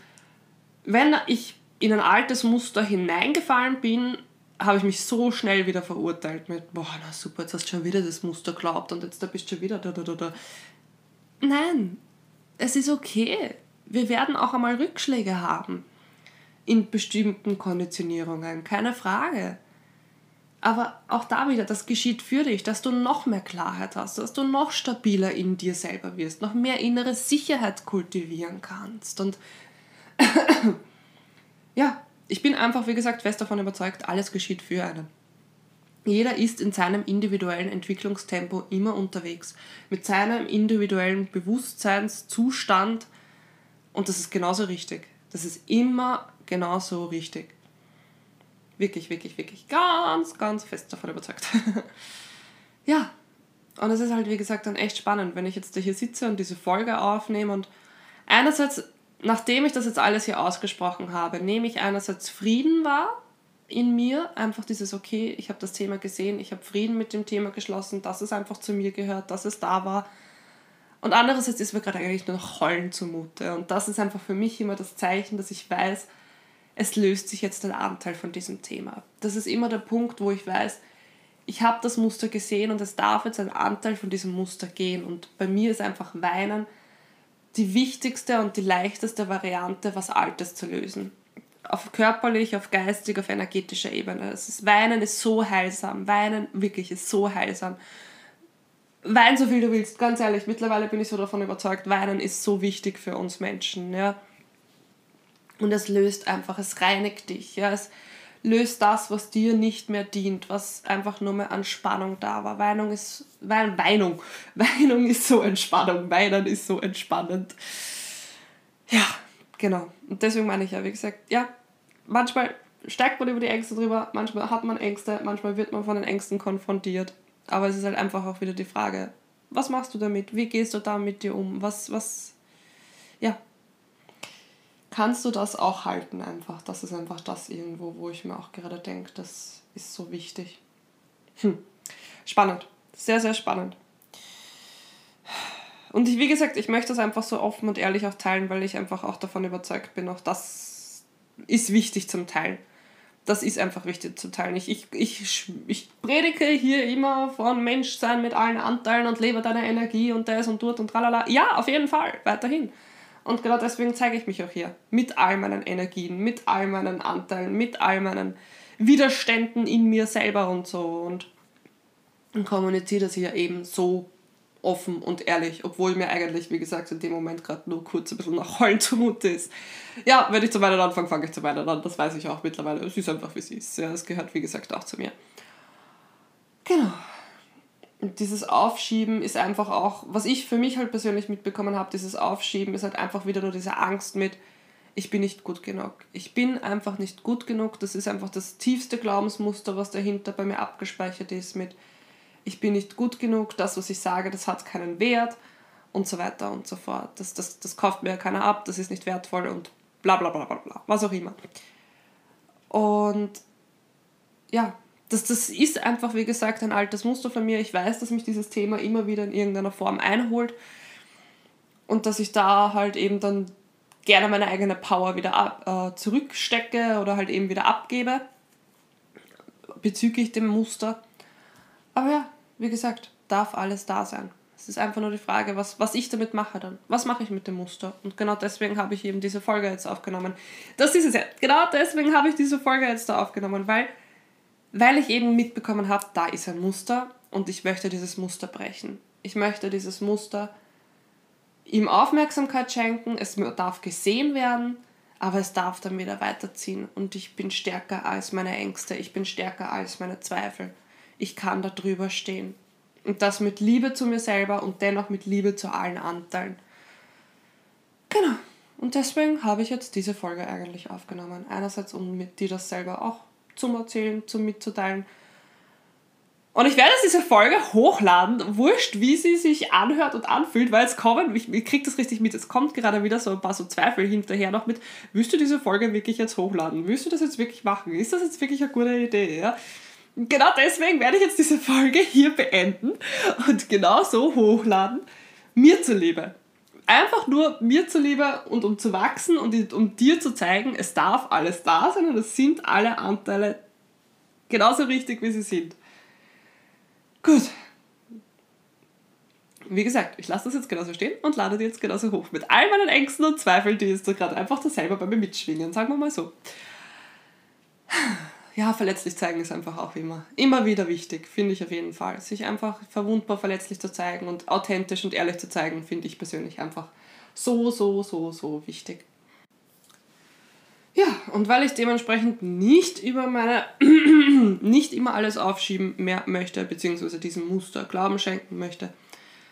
wenn 0.85 1.13
ich 1.27 1.55
in 1.79 1.91
ein 1.91 1.99
altes 1.99 2.45
Muster 2.45 2.81
hineingefallen 2.81 3.81
bin, 3.81 4.17
habe 4.57 4.77
ich 4.77 4.83
mich 4.83 5.01
so 5.01 5.31
schnell 5.31 5.65
wieder 5.65 5.81
verurteilt 5.81 6.47
mit, 6.47 6.73
boah, 6.73 6.87
na 7.05 7.11
super, 7.11 7.41
jetzt 7.41 7.53
hast 7.53 7.65
du 7.65 7.71
schon 7.71 7.83
wieder 7.83 8.01
das 8.01 8.23
Muster 8.23 8.53
geglaubt 8.53 8.93
und 8.93 9.03
jetzt 9.03 9.21
da 9.21 9.27
bist 9.27 9.51
du 9.51 9.55
schon 9.55 9.61
wieder 9.61 9.79
da, 9.79 9.91
da, 9.91 10.01
da, 10.01 10.15
da. 10.15 10.33
Nein, 11.41 11.97
es 12.57 12.77
ist 12.77 12.87
okay 12.87 13.55
wir 13.93 14.10
werden 14.10 14.36
auch 14.36 14.56
einmal 14.56 14.75
Rückschläge 14.75 15.39
haben 15.39 15.86
in 16.65 16.89
bestimmten 16.89 17.60
Konditionierungen, 17.60 18.63
keine 18.63 18.91
Frage. 18.91 19.60
Aber 20.62 20.99
auch 21.10 21.25
da 21.25 21.47
wieder, 21.47 21.63
das 21.63 21.86
geschieht 21.86 22.23
für 22.23 22.43
dich, 22.43 22.63
dass 22.63 22.82
du 22.82 22.89
noch 22.91 23.27
mehr 23.27 23.41
Klarheit 23.41 23.95
hast, 23.95 24.17
dass 24.17 24.34
du 24.34 24.43
noch 24.43 24.71
stabiler 24.71 25.32
in 25.34 25.58
dir 25.58 25.75
selber 25.75 26.17
wirst, 26.17 26.41
noch 26.41 26.56
mehr 26.56 26.79
innere 26.79 27.13
Sicherheit 27.13 27.86
kultivieren 27.86 28.62
kannst. 28.62 29.19
Und 29.19 29.38
ja, 31.75 32.01
ich 32.27 32.41
bin 32.41 32.56
einfach, 32.56 32.88
wie 32.88 32.95
gesagt, 32.95 33.21
fest 33.21 33.41
davon 33.41 33.60
überzeugt, 33.60 34.10
alles 34.10 34.32
geschieht 34.32 34.63
für 34.63 34.84
einen. 34.84 35.08
Jeder 36.06 36.36
ist 36.36 36.62
in 36.62 36.71
seinem 36.71 37.03
individuellen 37.06 37.69
Entwicklungstempo 37.69 38.63
immer 38.71 38.95
unterwegs, 38.95 39.53
mit 39.91 40.03
seinem 40.03 40.47
individuellen 40.47 41.29
Bewusstseinszustand 41.32 43.06
und 43.93 44.10
das 44.10 44.19
ist 44.19 44.32
genauso 44.32 44.65
richtig. 44.65 45.08
Das 45.32 45.45
ist 45.45 45.69
immer 45.69 46.27
genauso 46.45 47.06
richtig. 47.06 47.49
Wirklich, 48.77 49.10
wirklich, 49.10 49.38
wirklich 49.38 49.67
ganz, 49.67 50.38
ganz 50.38 50.63
fest 50.63 50.91
davon 50.91 51.12
überzeugt. 51.12 51.45
ja, 52.86 53.12
und 53.79 53.91
es 53.91 53.99
ist 53.99 54.12
halt, 54.12 54.29
wie 54.29 54.38
gesagt, 54.38 54.65
dann 54.65 54.75
echt 54.75 54.97
spannend, 54.97 55.36
wenn 55.36 55.45
ich 55.45 55.56
jetzt 55.56 55.75
hier 55.77 55.93
sitze 55.93 56.27
und 56.27 56.39
diese 56.39 56.56
Folge 56.56 56.99
aufnehme 56.99 57.53
und 57.53 57.67
einerseits, 58.25 58.84
nachdem 59.21 59.65
ich 59.65 59.71
das 59.71 59.86
jetzt 59.86 59.99
alles 59.99 60.25
hier 60.25 60.39
ausgesprochen 60.39 61.13
habe, 61.13 61.39
nehme 61.39 61.67
ich 61.67 61.79
einerseits 61.82 62.29
Frieden 62.29 62.84
wahr 62.84 63.21
in 63.67 63.95
mir, 63.95 64.29
einfach 64.36 64.65
dieses, 64.65 64.93
okay, 64.93 65.34
ich 65.38 65.49
habe 65.49 65.60
das 65.60 65.73
Thema 65.73 65.97
gesehen, 65.97 66.39
ich 66.39 66.51
habe 66.51 66.62
Frieden 66.62 66.97
mit 66.97 67.13
dem 67.13 67.25
Thema 67.25 67.49
geschlossen, 67.49 68.01
dass 68.01 68.21
es 68.21 68.34
einfach 68.34 68.58
zu 68.58 68.73
mir 68.73 68.91
gehört, 68.91 69.32
dass 69.32 69.45
es 69.45 69.60
da 69.60 69.86
war, 69.86 70.08
und 71.03 71.11
andererseits 71.11 71.59
ist 71.59 71.73
mir 71.73 71.81
gerade 71.81 71.99
eigentlich 71.99 72.27
nur 72.27 72.37
noch 72.37 72.61
Heulen 72.61 72.93
zumute. 72.93 73.53
Und 73.55 73.71
das 73.71 73.89
ist 73.89 73.99
einfach 73.99 74.21
für 74.21 74.33
mich 74.33 74.61
immer 74.61 74.75
das 74.75 74.95
Zeichen, 74.95 75.35
dass 75.35 75.51
ich 75.51 75.69
weiß, 75.69 76.07
es 76.75 76.95
löst 76.95 77.27
sich 77.27 77.41
jetzt 77.41 77.65
ein 77.65 77.73
Anteil 77.73 78.15
von 78.15 78.31
diesem 78.31 78.61
Thema. 78.61 79.03
Das 79.19 79.35
ist 79.35 79.45
immer 79.45 79.67
der 79.67 79.79
Punkt, 79.79 80.21
wo 80.21 80.31
ich 80.31 80.47
weiß, 80.47 80.79
ich 81.45 81.61
habe 81.61 81.79
das 81.81 81.97
Muster 81.97 82.29
gesehen 82.29 82.71
und 82.71 82.79
es 82.79 82.95
darf 82.95 83.25
jetzt 83.25 83.41
ein 83.41 83.51
Anteil 83.51 83.97
von 83.97 84.09
diesem 84.09 84.31
Muster 84.31 84.65
gehen. 84.65 85.03
Und 85.03 85.27
bei 85.37 85.45
mir 85.45 85.71
ist 85.71 85.81
einfach 85.81 86.11
Weinen 86.13 86.67
die 87.57 87.73
wichtigste 87.73 88.39
und 88.39 88.55
die 88.55 88.61
leichteste 88.61 89.27
Variante, 89.27 89.95
was 89.95 90.09
Altes 90.09 90.55
zu 90.55 90.67
lösen. 90.67 91.11
Auf 91.63 91.91
körperlich, 91.91 92.55
auf 92.55 92.71
geistig, 92.71 93.19
auf 93.19 93.27
energetischer 93.27 93.91
Ebene. 93.91 94.31
Es 94.31 94.47
ist, 94.47 94.65
Weinen 94.65 95.01
ist 95.01 95.19
so 95.19 95.49
heilsam. 95.49 96.07
Weinen 96.07 96.47
wirklich 96.53 96.91
ist 96.91 97.09
so 97.09 97.35
heilsam. 97.35 97.75
Wein 99.03 99.37
so 99.37 99.47
viel 99.47 99.61
du 99.61 99.71
willst, 99.71 99.99
ganz 99.99 100.19
ehrlich, 100.19 100.47
mittlerweile 100.47 100.87
bin 100.87 101.01
ich 101.01 101.09
so 101.09 101.17
davon 101.17 101.41
überzeugt, 101.41 101.89
Weinen 101.89 102.19
ist 102.19 102.43
so 102.43 102.61
wichtig 102.61 102.97
für 102.97 103.17
uns 103.17 103.39
Menschen, 103.39 103.93
ja. 103.93 104.15
Und 105.59 105.71
es 105.71 105.87
löst 105.87 106.27
einfach, 106.27 106.57
es 106.57 106.81
reinigt 106.81 107.29
dich, 107.29 107.55
ja. 107.55 107.71
Es 107.71 107.89
löst 108.43 108.81
das, 108.81 109.09
was 109.09 109.29
dir 109.29 109.53
nicht 109.53 109.89
mehr 109.89 110.03
dient, 110.03 110.49
was 110.49 110.83
einfach 110.85 111.21
nur 111.21 111.33
mehr 111.33 111.51
an 111.51 111.63
Spannung 111.63 112.17
da 112.19 112.43
war. 112.43 112.59
Weinung 112.59 112.91
ist, 112.91 113.25
Wein, 113.41 113.77
Weinung, 113.77 114.21
Weinung 114.55 115.05
ist 115.07 115.27
so 115.27 115.41
Entspannung, 115.41 116.09
Weinen 116.09 116.45
ist 116.45 116.67
so 116.67 116.79
entspannend. 116.79 117.55
Ja, 118.89 119.05
genau. 119.57 119.91
Und 120.09 120.21
deswegen 120.21 120.45
meine 120.45 120.63
ich 120.63 120.71
ja, 120.71 120.83
wie 120.83 120.91
gesagt, 120.91 121.31
ja, 121.31 121.47
manchmal 122.05 122.53
steigt 122.87 123.19
man 123.19 123.29
über 123.29 123.39
die 123.39 123.47
Ängste 123.47 123.75
drüber, 123.75 124.09
manchmal 124.13 124.49
hat 124.49 124.63
man 124.63 124.77
Ängste, 124.77 125.21
manchmal 125.23 125.57
wird 125.57 125.71
man 125.71 125.85
von 125.85 125.95
den 125.95 126.03
Ängsten 126.03 126.37
konfrontiert. 126.37 127.13
Aber 127.47 127.67
es 127.67 127.75
ist 127.75 127.84
halt 127.84 127.95
einfach 127.95 128.25
auch 128.25 128.41
wieder 128.41 128.53
die 128.53 128.65
Frage, 128.65 129.12
was 129.49 129.69
machst 129.69 129.93
du 129.93 129.97
damit? 129.97 130.36
Wie 130.36 130.47
gehst 130.47 130.73
du 130.73 130.79
da 130.79 130.97
mit 130.97 131.23
dir 131.23 131.36
um? 131.36 131.62
Was, 131.62 131.91
was, 131.91 132.34
ja. 133.19 133.38
Kannst 134.89 135.25
du 135.25 135.32
das 135.32 135.56
auch 135.56 135.86
halten 135.86 136.21
einfach? 136.21 136.62
Das 136.62 136.84
ist 136.84 136.93
einfach 136.93 137.21
das 137.21 137.49
irgendwo, 137.49 137.95
wo 137.97 138.10
ich 138.10 138.25
mir 138.25 138.38
auch 138.38 138.51
gerade 138.51 138.79
denke, 138.79 139.12
das 139.13 139.62
ist 139.75 139.93
so 139.93 140.12
wichtig. 140.12 140.60
Hm. 141.38 141.58
Spannend. 142.25 142.67
Sehr, 142.95 143.19
sehr 143.19 143.34
spannend. 143.34 143.75
Und 145.91 146.08
ich, 146.08 146.17
wie 146.17 146.27
gesagt, 146.27 146.58
ich 146.58 146.69
möchte 146.69 146.89
das 146.89 146.99
einfach 146.99 147.23
so 147.23 147.39
offen 147.39 147.69
und 147.69 147.77
ehrlich 147.77 148.06
auch 148.08 148.13
teilen, 148.15 148.49
weil 148.49 148.63
ich 148.63 148.77
einfach 148.77 149.03
auch 149.03 149.17
davon 149.17 149.43
überzeugt 149.45 149.93
bin, 149.93 150.10
auch 150.10 150.21
das 150.21 151.03
ist 151.47 151.71
wichtig 151.71 152.10
zum 152.10 152.27
Teilen 152.27 152.58
das 153.25 153.41
ist 153.41 153.57
einfach 153.57 153.86
wichtig 153.86 154.19
zu 154.19 154.31
teilen. 154.31 154.55
Ich, 154.55 154.69
ich, 154.91 155.51
ich, 155.67 155.89
predige 156.01 156.45
hier 156.45 156.86
immer 156.86 157.29
von 157.29 157.63
Menschsein 157.63 158.21
mit 158.21 158.33
allen 158.33 158.57
Anteilen 158.57 159.07
und 159.07 159.19
lebe 159.19 159.41
deine 159.41 159.65
Energie 159.65 160.12
und 160.12 160.27
das 160.27 160.47
und 160.47 160.62
dort 160.62 160.79
und 160.79 160.89
tralala. 160.89 161.25
Ja, 161.29 161.55
auf 161.55 161.67
jeden 161.67 161.88
Fall, 161.88 162.13
weiterhin. 162.25 162.71
Und 163.23 163.41
genau 163.41 163.57
deswegen 163.57 163.95
zeige 163.95 164.17
ich 164.17 164.27
mich 164.27 164.43
auch 164.43 164.49
hier. 164.49 164.75
Mit 164.89 165.17
all 165.17 165.38
meinen 165.38 165.62
Energien, 165.62 166.17
mit 166.17 166.41
all 166.45 166.67
meinen 166.67 167.01
Anteilen, 167.01 167.53
mit 167.53 167.81
all 167.81 168.01
meinen 168.01 168.36
Widerständen 168.77 169.67
in 169.67 169.86
mir 169.86 170.05
selber 170.05 170.49
und 170.49 170.67
so. 170.67 170.81
Und 170.81 171.27
kommuniziere 172.45 173.05
das 173.05 173.13
hier 173.13 173.33
eben 173.36 173.63
so 173.63 174.09
offen 174.63 175.02
und 175.02 175.28
ehrlich, 175.28 175.65
obwohl 175.65 175.93
mir 175.95 176.10
eigentlich, 176.10 176.49
wie 176.49 176.58
gesagt, 176.58 176.91
in 176.91 176.99
dem 176.99 177.12
Moment 177.12 177.43
gerade 177.43 177.69
nur 177.69 177.84
kurz 177.84 178.12
ein 178.12 178.17
bisschen 178.17 178.36
nach 178.36 178.60
Heulen 178.60 178.80
zumute 178.80 179.28
ist. 179.28 179.52
Ja, 180.06 180.28
wenn 180.32 180.41
ich 180.41 180.52
zu 180.52 180.62
weinen 180.62 180.80
anfange, 180.80 181.08
fange 181.08 181.26
ich 181.26 181.32
zu 181.32 181.43
weinen 181.43 181.67
an. 181.67 181.82
Das 181.82 181.99
weiß 181.99 182.15
ich 182.15 182.28
auch 182.30 182.41
mittlerweile. 182.43 182.86
Es 182.86 182.97
ist 182.97 183.10
einfach, 183.10 183.36
wie 183.36 183.39
es 183.39 183.52
ist. 183.52 183.78
Ja, 183.78 183.91
es 183.91 184.06
gehört, 184.06 184.34
wie 184.34 184.41
gesagt, 184.41 184.73
auch 184.73 184.84
zu 184.84 184.97
mir. 184.97 185.12
Genau. 186.63 186.93
Dieses 187.99 188.43
Aufschieben 188.43 189.21
ist 189.21 189.38
einfach 189.38 189.69
auch, 189.69 190.06
was 190.08 190.26
ich 190.26 190.47
für 190.47 190.58
mich 190.58 190.78
halt 190.78 190.91
persönlich 190.91 191.30
mitbekommen 191.30 191.76
habe, 191.76 191.89
dieses 191.91 192.15
Aufschieben 192.15 192.73
ist 192.73 192.84
halt 192.84 192.95
einfach 192.95 193.26
wieder 193.26 193.41
nur 193.41 193.52
diese 193.52 193.78
Angst 193.78 194.15
mit, 194.15 194.38
ich 194.95 195.10
bin 195.10 195.21
nicht 195.21 195.43
gut 195.43 195.63
genug. 195.63 195.93
Ich 196.13 196.34
bin 196.34 196.58
einfach 196.58 196.99
nicht 196.99 197.23
gut 197.23 197.47
genug. 197.47 197.80
Das 197.80 197.95
ist 197.95 198.08
einfach 198.08 198.30
das 198.30 198.58
tiefste 198.58 198.97
Glaubensmuster, 198.97 199.76
was 199.76 199.91
dahinter 199.91 200.32
bei 200.32 200.45
mir 200.45 200.60
abgespeichert 200.60 201.32
ist 201.32 201.56
mit, 201.56 201.76
ich 202.45 202.60
bin 202.60 202.73
nicht 202.73 202.95
gut 202.95 203.19
genug, 203.19 203.58
das, 203.58 203.77
was 203.77 203.89
ich 203.89 203.99
sage, 203.99 204.32
das 204.32 204.47
hat 204.47 204.65
keinen 204.65 204.99
Wert 204.99 205.38
und 205.91 206.08
so 206.08 206.17
weiter 206.17 206.51
und 206.51 206.67
so 206.67 206.75
fort. 206.75 207.10
Das, 207.19 207.34
das, 207.34 207.60
das 207.60 207.77
kauft 207.77 208.03
mir 208.03 208.17
keiner 208.17 208.43
ab, 208.43 208.65
das 208.65 208.79
ist 208.79 208.91
nicht 208.91 209.06
wertvoll 209.06 209.47
und 209.47 209.71
bla 210.01 210.17
bla 210.17 210.29
bla 210.29 210.45
bla 210.45 210.58
bla, 210.58 210.82
was 210.88 211.03
auch 211.03 211.12
immer. 211.12 211.34
Und 212.69 213.41
ja, 214.51 214.73
das, 215.10 215.25
das 215.25 215.49
ist 215.49 215.84
einfach, 215.84 216.15
wie 216.15 216.25
gesagt, 216.25 216.63
ein 216.63 216.71
altes 216.71 217.03
Muster 217.03 217.29
von 217.29 217.45
mir. 217.45 217.60
Ich 217.60 217.73
weiß, 217.73 217.99
dass 217.99 218.10
mich 218.10 218.23
dieses 218.23 218.49
Thema 218.49 218.79
immer 218.79 219.06
wieder 219.08 219.23
in 219.23 219.32
irgendeiner 219.32 219.71
Form 219.71 219.99
einholt 219.99 220.53
und 221.88 222.06
dass 222.06 222.19
ich 222.19 222.32
da 222.32 222.73
halt 222.73 222.95
eben 222.95 223.19
dann 223.19 223.45
gerne 224.06 224.27
meine 224.27 224.47
eigene 224.47 224.75
Power 224.75 225.15
wieder 225.15 225.34
ab, 225.36 225.63
äh, 225.67 225.95
zurückstecke 225.95 226.99
oder 226.99 227.15
halt 227.15 227.29
eben 227.29 227.49
wieder 227.49 227.65
abgebe 227.65 228.21
bezüglich 229.82 230.32
dem 230.32 230.47
Muster. 230.47 231.03
Aber 231.93 232.10
ja, 232.10 232.29
wie 232.57 232.69
gesagt, 232.69 233.11
darf 233.27 233.55
alles 233.55 233.85
da 233.85 234.05
sein. 234.05 234.31
Es 234.63 234.69
ist 234.69 234.77
einfach 234.77 235.01
nur 235.01 235.11
die 235.11 235.17
Frage, 235.17 235.57
was, 235.57 235.79
was 235.79 235.93
ich 235.93 236.07
damit 236.07 236.33
mache 236.33 236.57
dann. 236.57 236.77
Was 236.87 237.03
mache 237.03 237.23
ich 237.23 237.29
mit 237.29 237.47
dem 237.47 237.55
Muster? 237.55 237.93
Und 238.03 238.15
genau 238.15 238.35
deswegen 238.35 238.77
habe 238.77 238.93
ich 238.93 239.03
eben 239.03 239.19
diese 239.19 239.41
Folge 239.41 239.69
jetzt 239.69 239.85
aufgenommen. 239.85 240.33
Das 240.77 240.95
ist 240.95 241.05
es 241.05 241.13
ja. 241.15 241.21
Genau 241.41 241.65
deswegen 241.73 242.15
habe 242.15 242.29
ich 242.29 242.35
diese 242.35 242.59
Folge 242.59 242.87
jetzt 242.87 243.09
da 243.09 243.21
aufgenommen, 243.21 243.67
weil, 243.67 243.89
weil 244.71 244.97
ich 244.97 245.09
eben 245.09 245.35
mitbekommen 245.35 245.89
habe, 245.89 246.05
da 246.13 246.27
ist 246.27 246.47
ein 246.47 246.61
Muster 246.61 247.11
und 247.29 247.49
ich 247.49 247.65
möchte 247.65 247.89
dieses 247.89 248.15
Muster 248.17 248.47
brechen. 248.47 248.99
Ich 249.21 249.35
möchte 249.35 249.69
dieses 249.69 249.99
Muster 249.99 250.49
ihm 251.65 251.89
Aufmerksamkeit 251.89 252.71
schenken, 252.71 253.17
es 253.17 253.35
darf 253.35 253.81
gesehen 253.81 254.33
werden, 254.33 254.77
aber 255.19 255.39
es 255.39 255.51
darf 255.51 255.81
dann 255.81 255.97
wieder 255.97 256.21
weiterziehen. 256.21 256.87
Und 256.95 257.15
ich 257.15 257.35
bin 257.35 257.51
stärker 257.51 258.05
als 258.05 258.31
meine 258.31 258.55
Ängste, 258.55 258.95
ich 258.95 259.11
bin 259.11 259.25
stärker 259.25 259.73
als 259.73 259.99
meine 259.99 260.21
Zweifel 260.21 260.73
ich 261.17 261.36
kann 261.36 261.62
da 261.62 261.69
drüber 261.69 262.10
stehen. 262.10 262.56
Und 263.04 263.21
das 263.21 263.39
mit 263.39 263.60
Liebe 263.60 263.93
zu 263.93 264.06
mir 264.06 264.19
selber 264.19 264.63
und 264.63 264.82
dennoch 264.82 265.10
mit 265.10 265.26
Liebe 265.26 265.56
zu 265.56 265.73
allen 265.73 265.97
Anteilen. 265.97 266.58
Genau. 268.10 268.36
Und 268.78 268.95
deswegen 268.95 269.43
habe 269.43 269.62
ich 269.62 269.69
jetzt 269.69 269.95
diese 269.95 270.13
Folge 270.13 270.47
eigentlich 270.47 270.89
aufgenommen. 270.89 271.45
Einerseits, 271.49 271.93
um 271.93 272.17
mit 272.17 272.39
dir 272.39 272.49
das 272.49 272.69
selber 272.69 273.02
auch 273.02 273.21
zu 273.56 273.76
erzählen, 273.76 274.28
zu 274.28 274.39
mitzuteilen. 274.39 275.06
Und 276.54 276.67
ich 276.67 276.78
werde 276.78 276.91
jetzt 276.91 277.04
diese 277.04 277.21
Folge 277.21 277.56
hochladen, 277.73 278.58
wurscht, 278.58 278.99
wie 278.99 279.17
sie 279.17 279.38
sich 279.38 279.73
anhört 279.73 280.13
und 280.13 280.30
anfühlt, 280.30 280.71
weil 280.71 280.86
es 280.86 280.95
kommen, 280.95 281.36
ich, 281.36 281.52
ich 281.52 281.65
kriege 281.65 281.84
das 281.84 281.97
richtig 281.97 282.19
mit, 282.19 282.36
es 282.36 282.47
kommt 282.47 282.76
gerade 282.76 283.04
wieder 283.04 283.19
so 283.19 283.32
ein 283.32 283.41
paar 283.41 283.56
so 283.56 283.65
Zweifel 283.65 284.06
hinterher 284.08 284.52
noch 284.52 284.67
mit, 284.67 284.80
willst 285.13 285.34
du 285.34 285.38
diese 285.38 285.60
Folge 285.60 285.93
wirklich 285.93 286.19
jetzt 286.19 286.38
hochladen? 286.38 286.88
Willst 286.88 287.08
du 287.08 287.10
das 287.10 287.21
jetzt 287.21 287.39
wirklich 287.39 287.63
machen? 287.63 287.95
Ist 287.95 288.13
das 288.13 288.21
jetzt 288.21 288.39
wirklich 288.39 288.62
eine 288.62 288.71
gute 288.71 288.95
Idee? 288.95 289.39
Ja? 289.39 289.58
Genau 290.15 290.45
deswegen 290.56 290.99
werde 290.99 291.17
ich 291.17 291.23
jetzt 291.23 291.39
diese 291.39 291.58
Folge 291.58 291.99
hier 291.99 292.36
beenden 292.36 292.93
und 293.47 293.67
genau 293.67 294.04
so 294.04 294.36
hochladen, 294.36 295.02
mir 295.56 295.82
zuliebe. 295.82 296.36
Einfach 296.86 297.28
nur 297.28 297.58
mir 297.62 297.88
zuliebe 297.88 298.43
und 298.49 298.63
um 298.63 298.78
zu 298.78 298.93
wachsen 298.93 299.38
und 299.38 299.73
um 299.73 299.95
dir 299.95 300.19
zu 300.19 300.36
zeigen, 300.36 300.76
es 300.76 300.93
darf 300.93 301.32
alles 301.32 301.63
da 301.63 301.91
sein 301.93 302.08
und 302.08 302.17
es 302.17 302.36
sind 302.36 302.65
alle 302.67 302.99
Anteile 302.99 303.58
genauso 304.49 304.84
richtig, 304.84 305.21
wie 305.21 305.32
sie 305.32 305.41
sind. 305.41 305.76
Gut. 307.23 307.43
Wie 309.69 309.84
gesagt, 309.84 310.15
ich 310.19 310.28
lasse 310.28 310.45
das 310.45 310.54
jetzt 310.54 310.69
genauso 310.69 310.93
stehen 310.93 311.13
und 311.23 311.38
lade 311.38 311.58
die 311.58 311.63
jetzt 311.63 311.82
genauso 311.82 312.12
hoch. 312.12 312.28
Mit 312.32 312.52
all 312.52 312.69
meinen 312.69 312.89
Ängsten 312.89 313.26
und 313.26 313.39
Zweifeln, 313.39 313.78
die 313.78 313.86
jetzt 313.86 314.06
gerade 314.06 314.36
einfach 314.36 314.60
da 314.62 314.69
selber 314.69 314.97
bei 314.97 315.06
mir 315.08 315.15
mitschwingen, 315.15 315.73
sagen 315.73 315.89
wir 315.89 315.97
mal 315.97 316.12
so. 316.12 316.34
Ja, 318.55 318.71
verletzlich 318.73 319.15
zeigen 319.17 319.41
ist 319.41 319.51
einfach 319.51 319.77
auch 319.77 319.95
immer, 319.95 320.25
immer 320.35 320.65
wieder 320.65 320.87
wichtig, 320.87 321.27
finde 321.27 321.53
ich 321.53 321.63
auf 321.63 321.71
jeden 321.71 321.93
Fall. 321.93 322.21
Sich 322.21 322.45
einfach 322.45 322.79
verwundbar 322.89 323.39
verletzlich 323.39 323.79
zu 323.79 323.91
zeigen 323.91 324.27
und 324.27 324.47
authentisch 324.47 325.03
und 325.05 325.13
ehrlich 325.13 325.39
zu 325.39 325.49
zeigen, 325.49 325.83
finde 325.83 326.05
ich 326.05 326.19
persönlich 326.19 326.59
einfach 326.59 326.87
so, 327.33 327.71
so, 327.71 328.03
so, 328.03 328.31
so 328.31 328.61
wichtig. 328.67 329.05
Ja, 330.93 331.07
und 331.31 331.47
weil 331.47 331.63
ich 331.63 331.73
dementsprechend 331.73 332.43
nicht 332.43 333.01
über 333.01 333.25
meine, 333.25 333.65
nicht 334.61 334.93
immer 334.93 335.15
alles 335.15 335.37
aufschieben 335.37 335.95
mehr 335.97 336.21
möchte, 336.27 336.63
beziehungsweise 336.63 337.19
diesem 337.19 337.47
Muster 337.47 337.85
Glauben 337.85 338.19
schenken 338.19 338.59
möchte, 338.59 338.93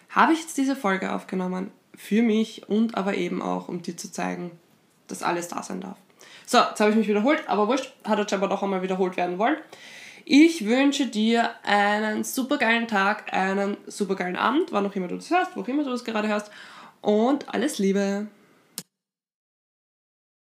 habe 0.10 0.34
ich 0.34 0.42
jetzt 0.42 0.58
diese 0.58 0.76
Folge 0.76 1.12
aufgenommen 1.14 1.72
für 1.96 2.22
mich 2.22 2.70
und 2.70 2.96
aber 2.96 3.16
eben 3.16 3.42
auch, 3.42 3.68
um 3.68 3.82
dir 3.82 3.98
zu 3.98 4.12
zeigen, 4.12 4.52
dass 5.08 5.24
alles 5.24 5.48
da 5.48 5.64
sein 5.64 5.82
darf. 5.82 5.98
So, 6.46 6.58
jetzt 6.58 6.80
habe 6.80 6.92
ich 6.92 6.98
mich 6.98 7.08
wiederholt, 7.08 7.44
aber 7.48 7.68
wurscht, 7.68 7.94
hat 8.04 8.20
jetzt 8.20 8.34
aber 8.34 8.48
doch 8.48 8.64
einmal 8.64 8.82
wiederholt 8.82 9.18
werden 9.18 9.38
wollen. 9.38 9.58
Ich 10.26 10.66
wünsche 10.66 11.08
dir 11.08 11.52
einen 11.64 12.24
supergeilen 12.24 12.88
Tag, 12.88 13.34
einen 13.34 13.78
supergeilen 13.88 14.36
Abend, 14.36 14.72
wann 14.72 14.86
auch 14.86 14.96
immer 14.96 15.08
du 15.08 15.16
das 15.16 15.30
hörst, 15.32 15.56
wo 15.56 15.62
auch 15.62 15.68
immer 15.68 15.84
du 15.84 15.90
das 15.90 16.04
gerade 16.04 16.28
hörst 16.28 16.52
und 17.02 17.54
alles 17.54 17.80
Liebe. 17.80 18.28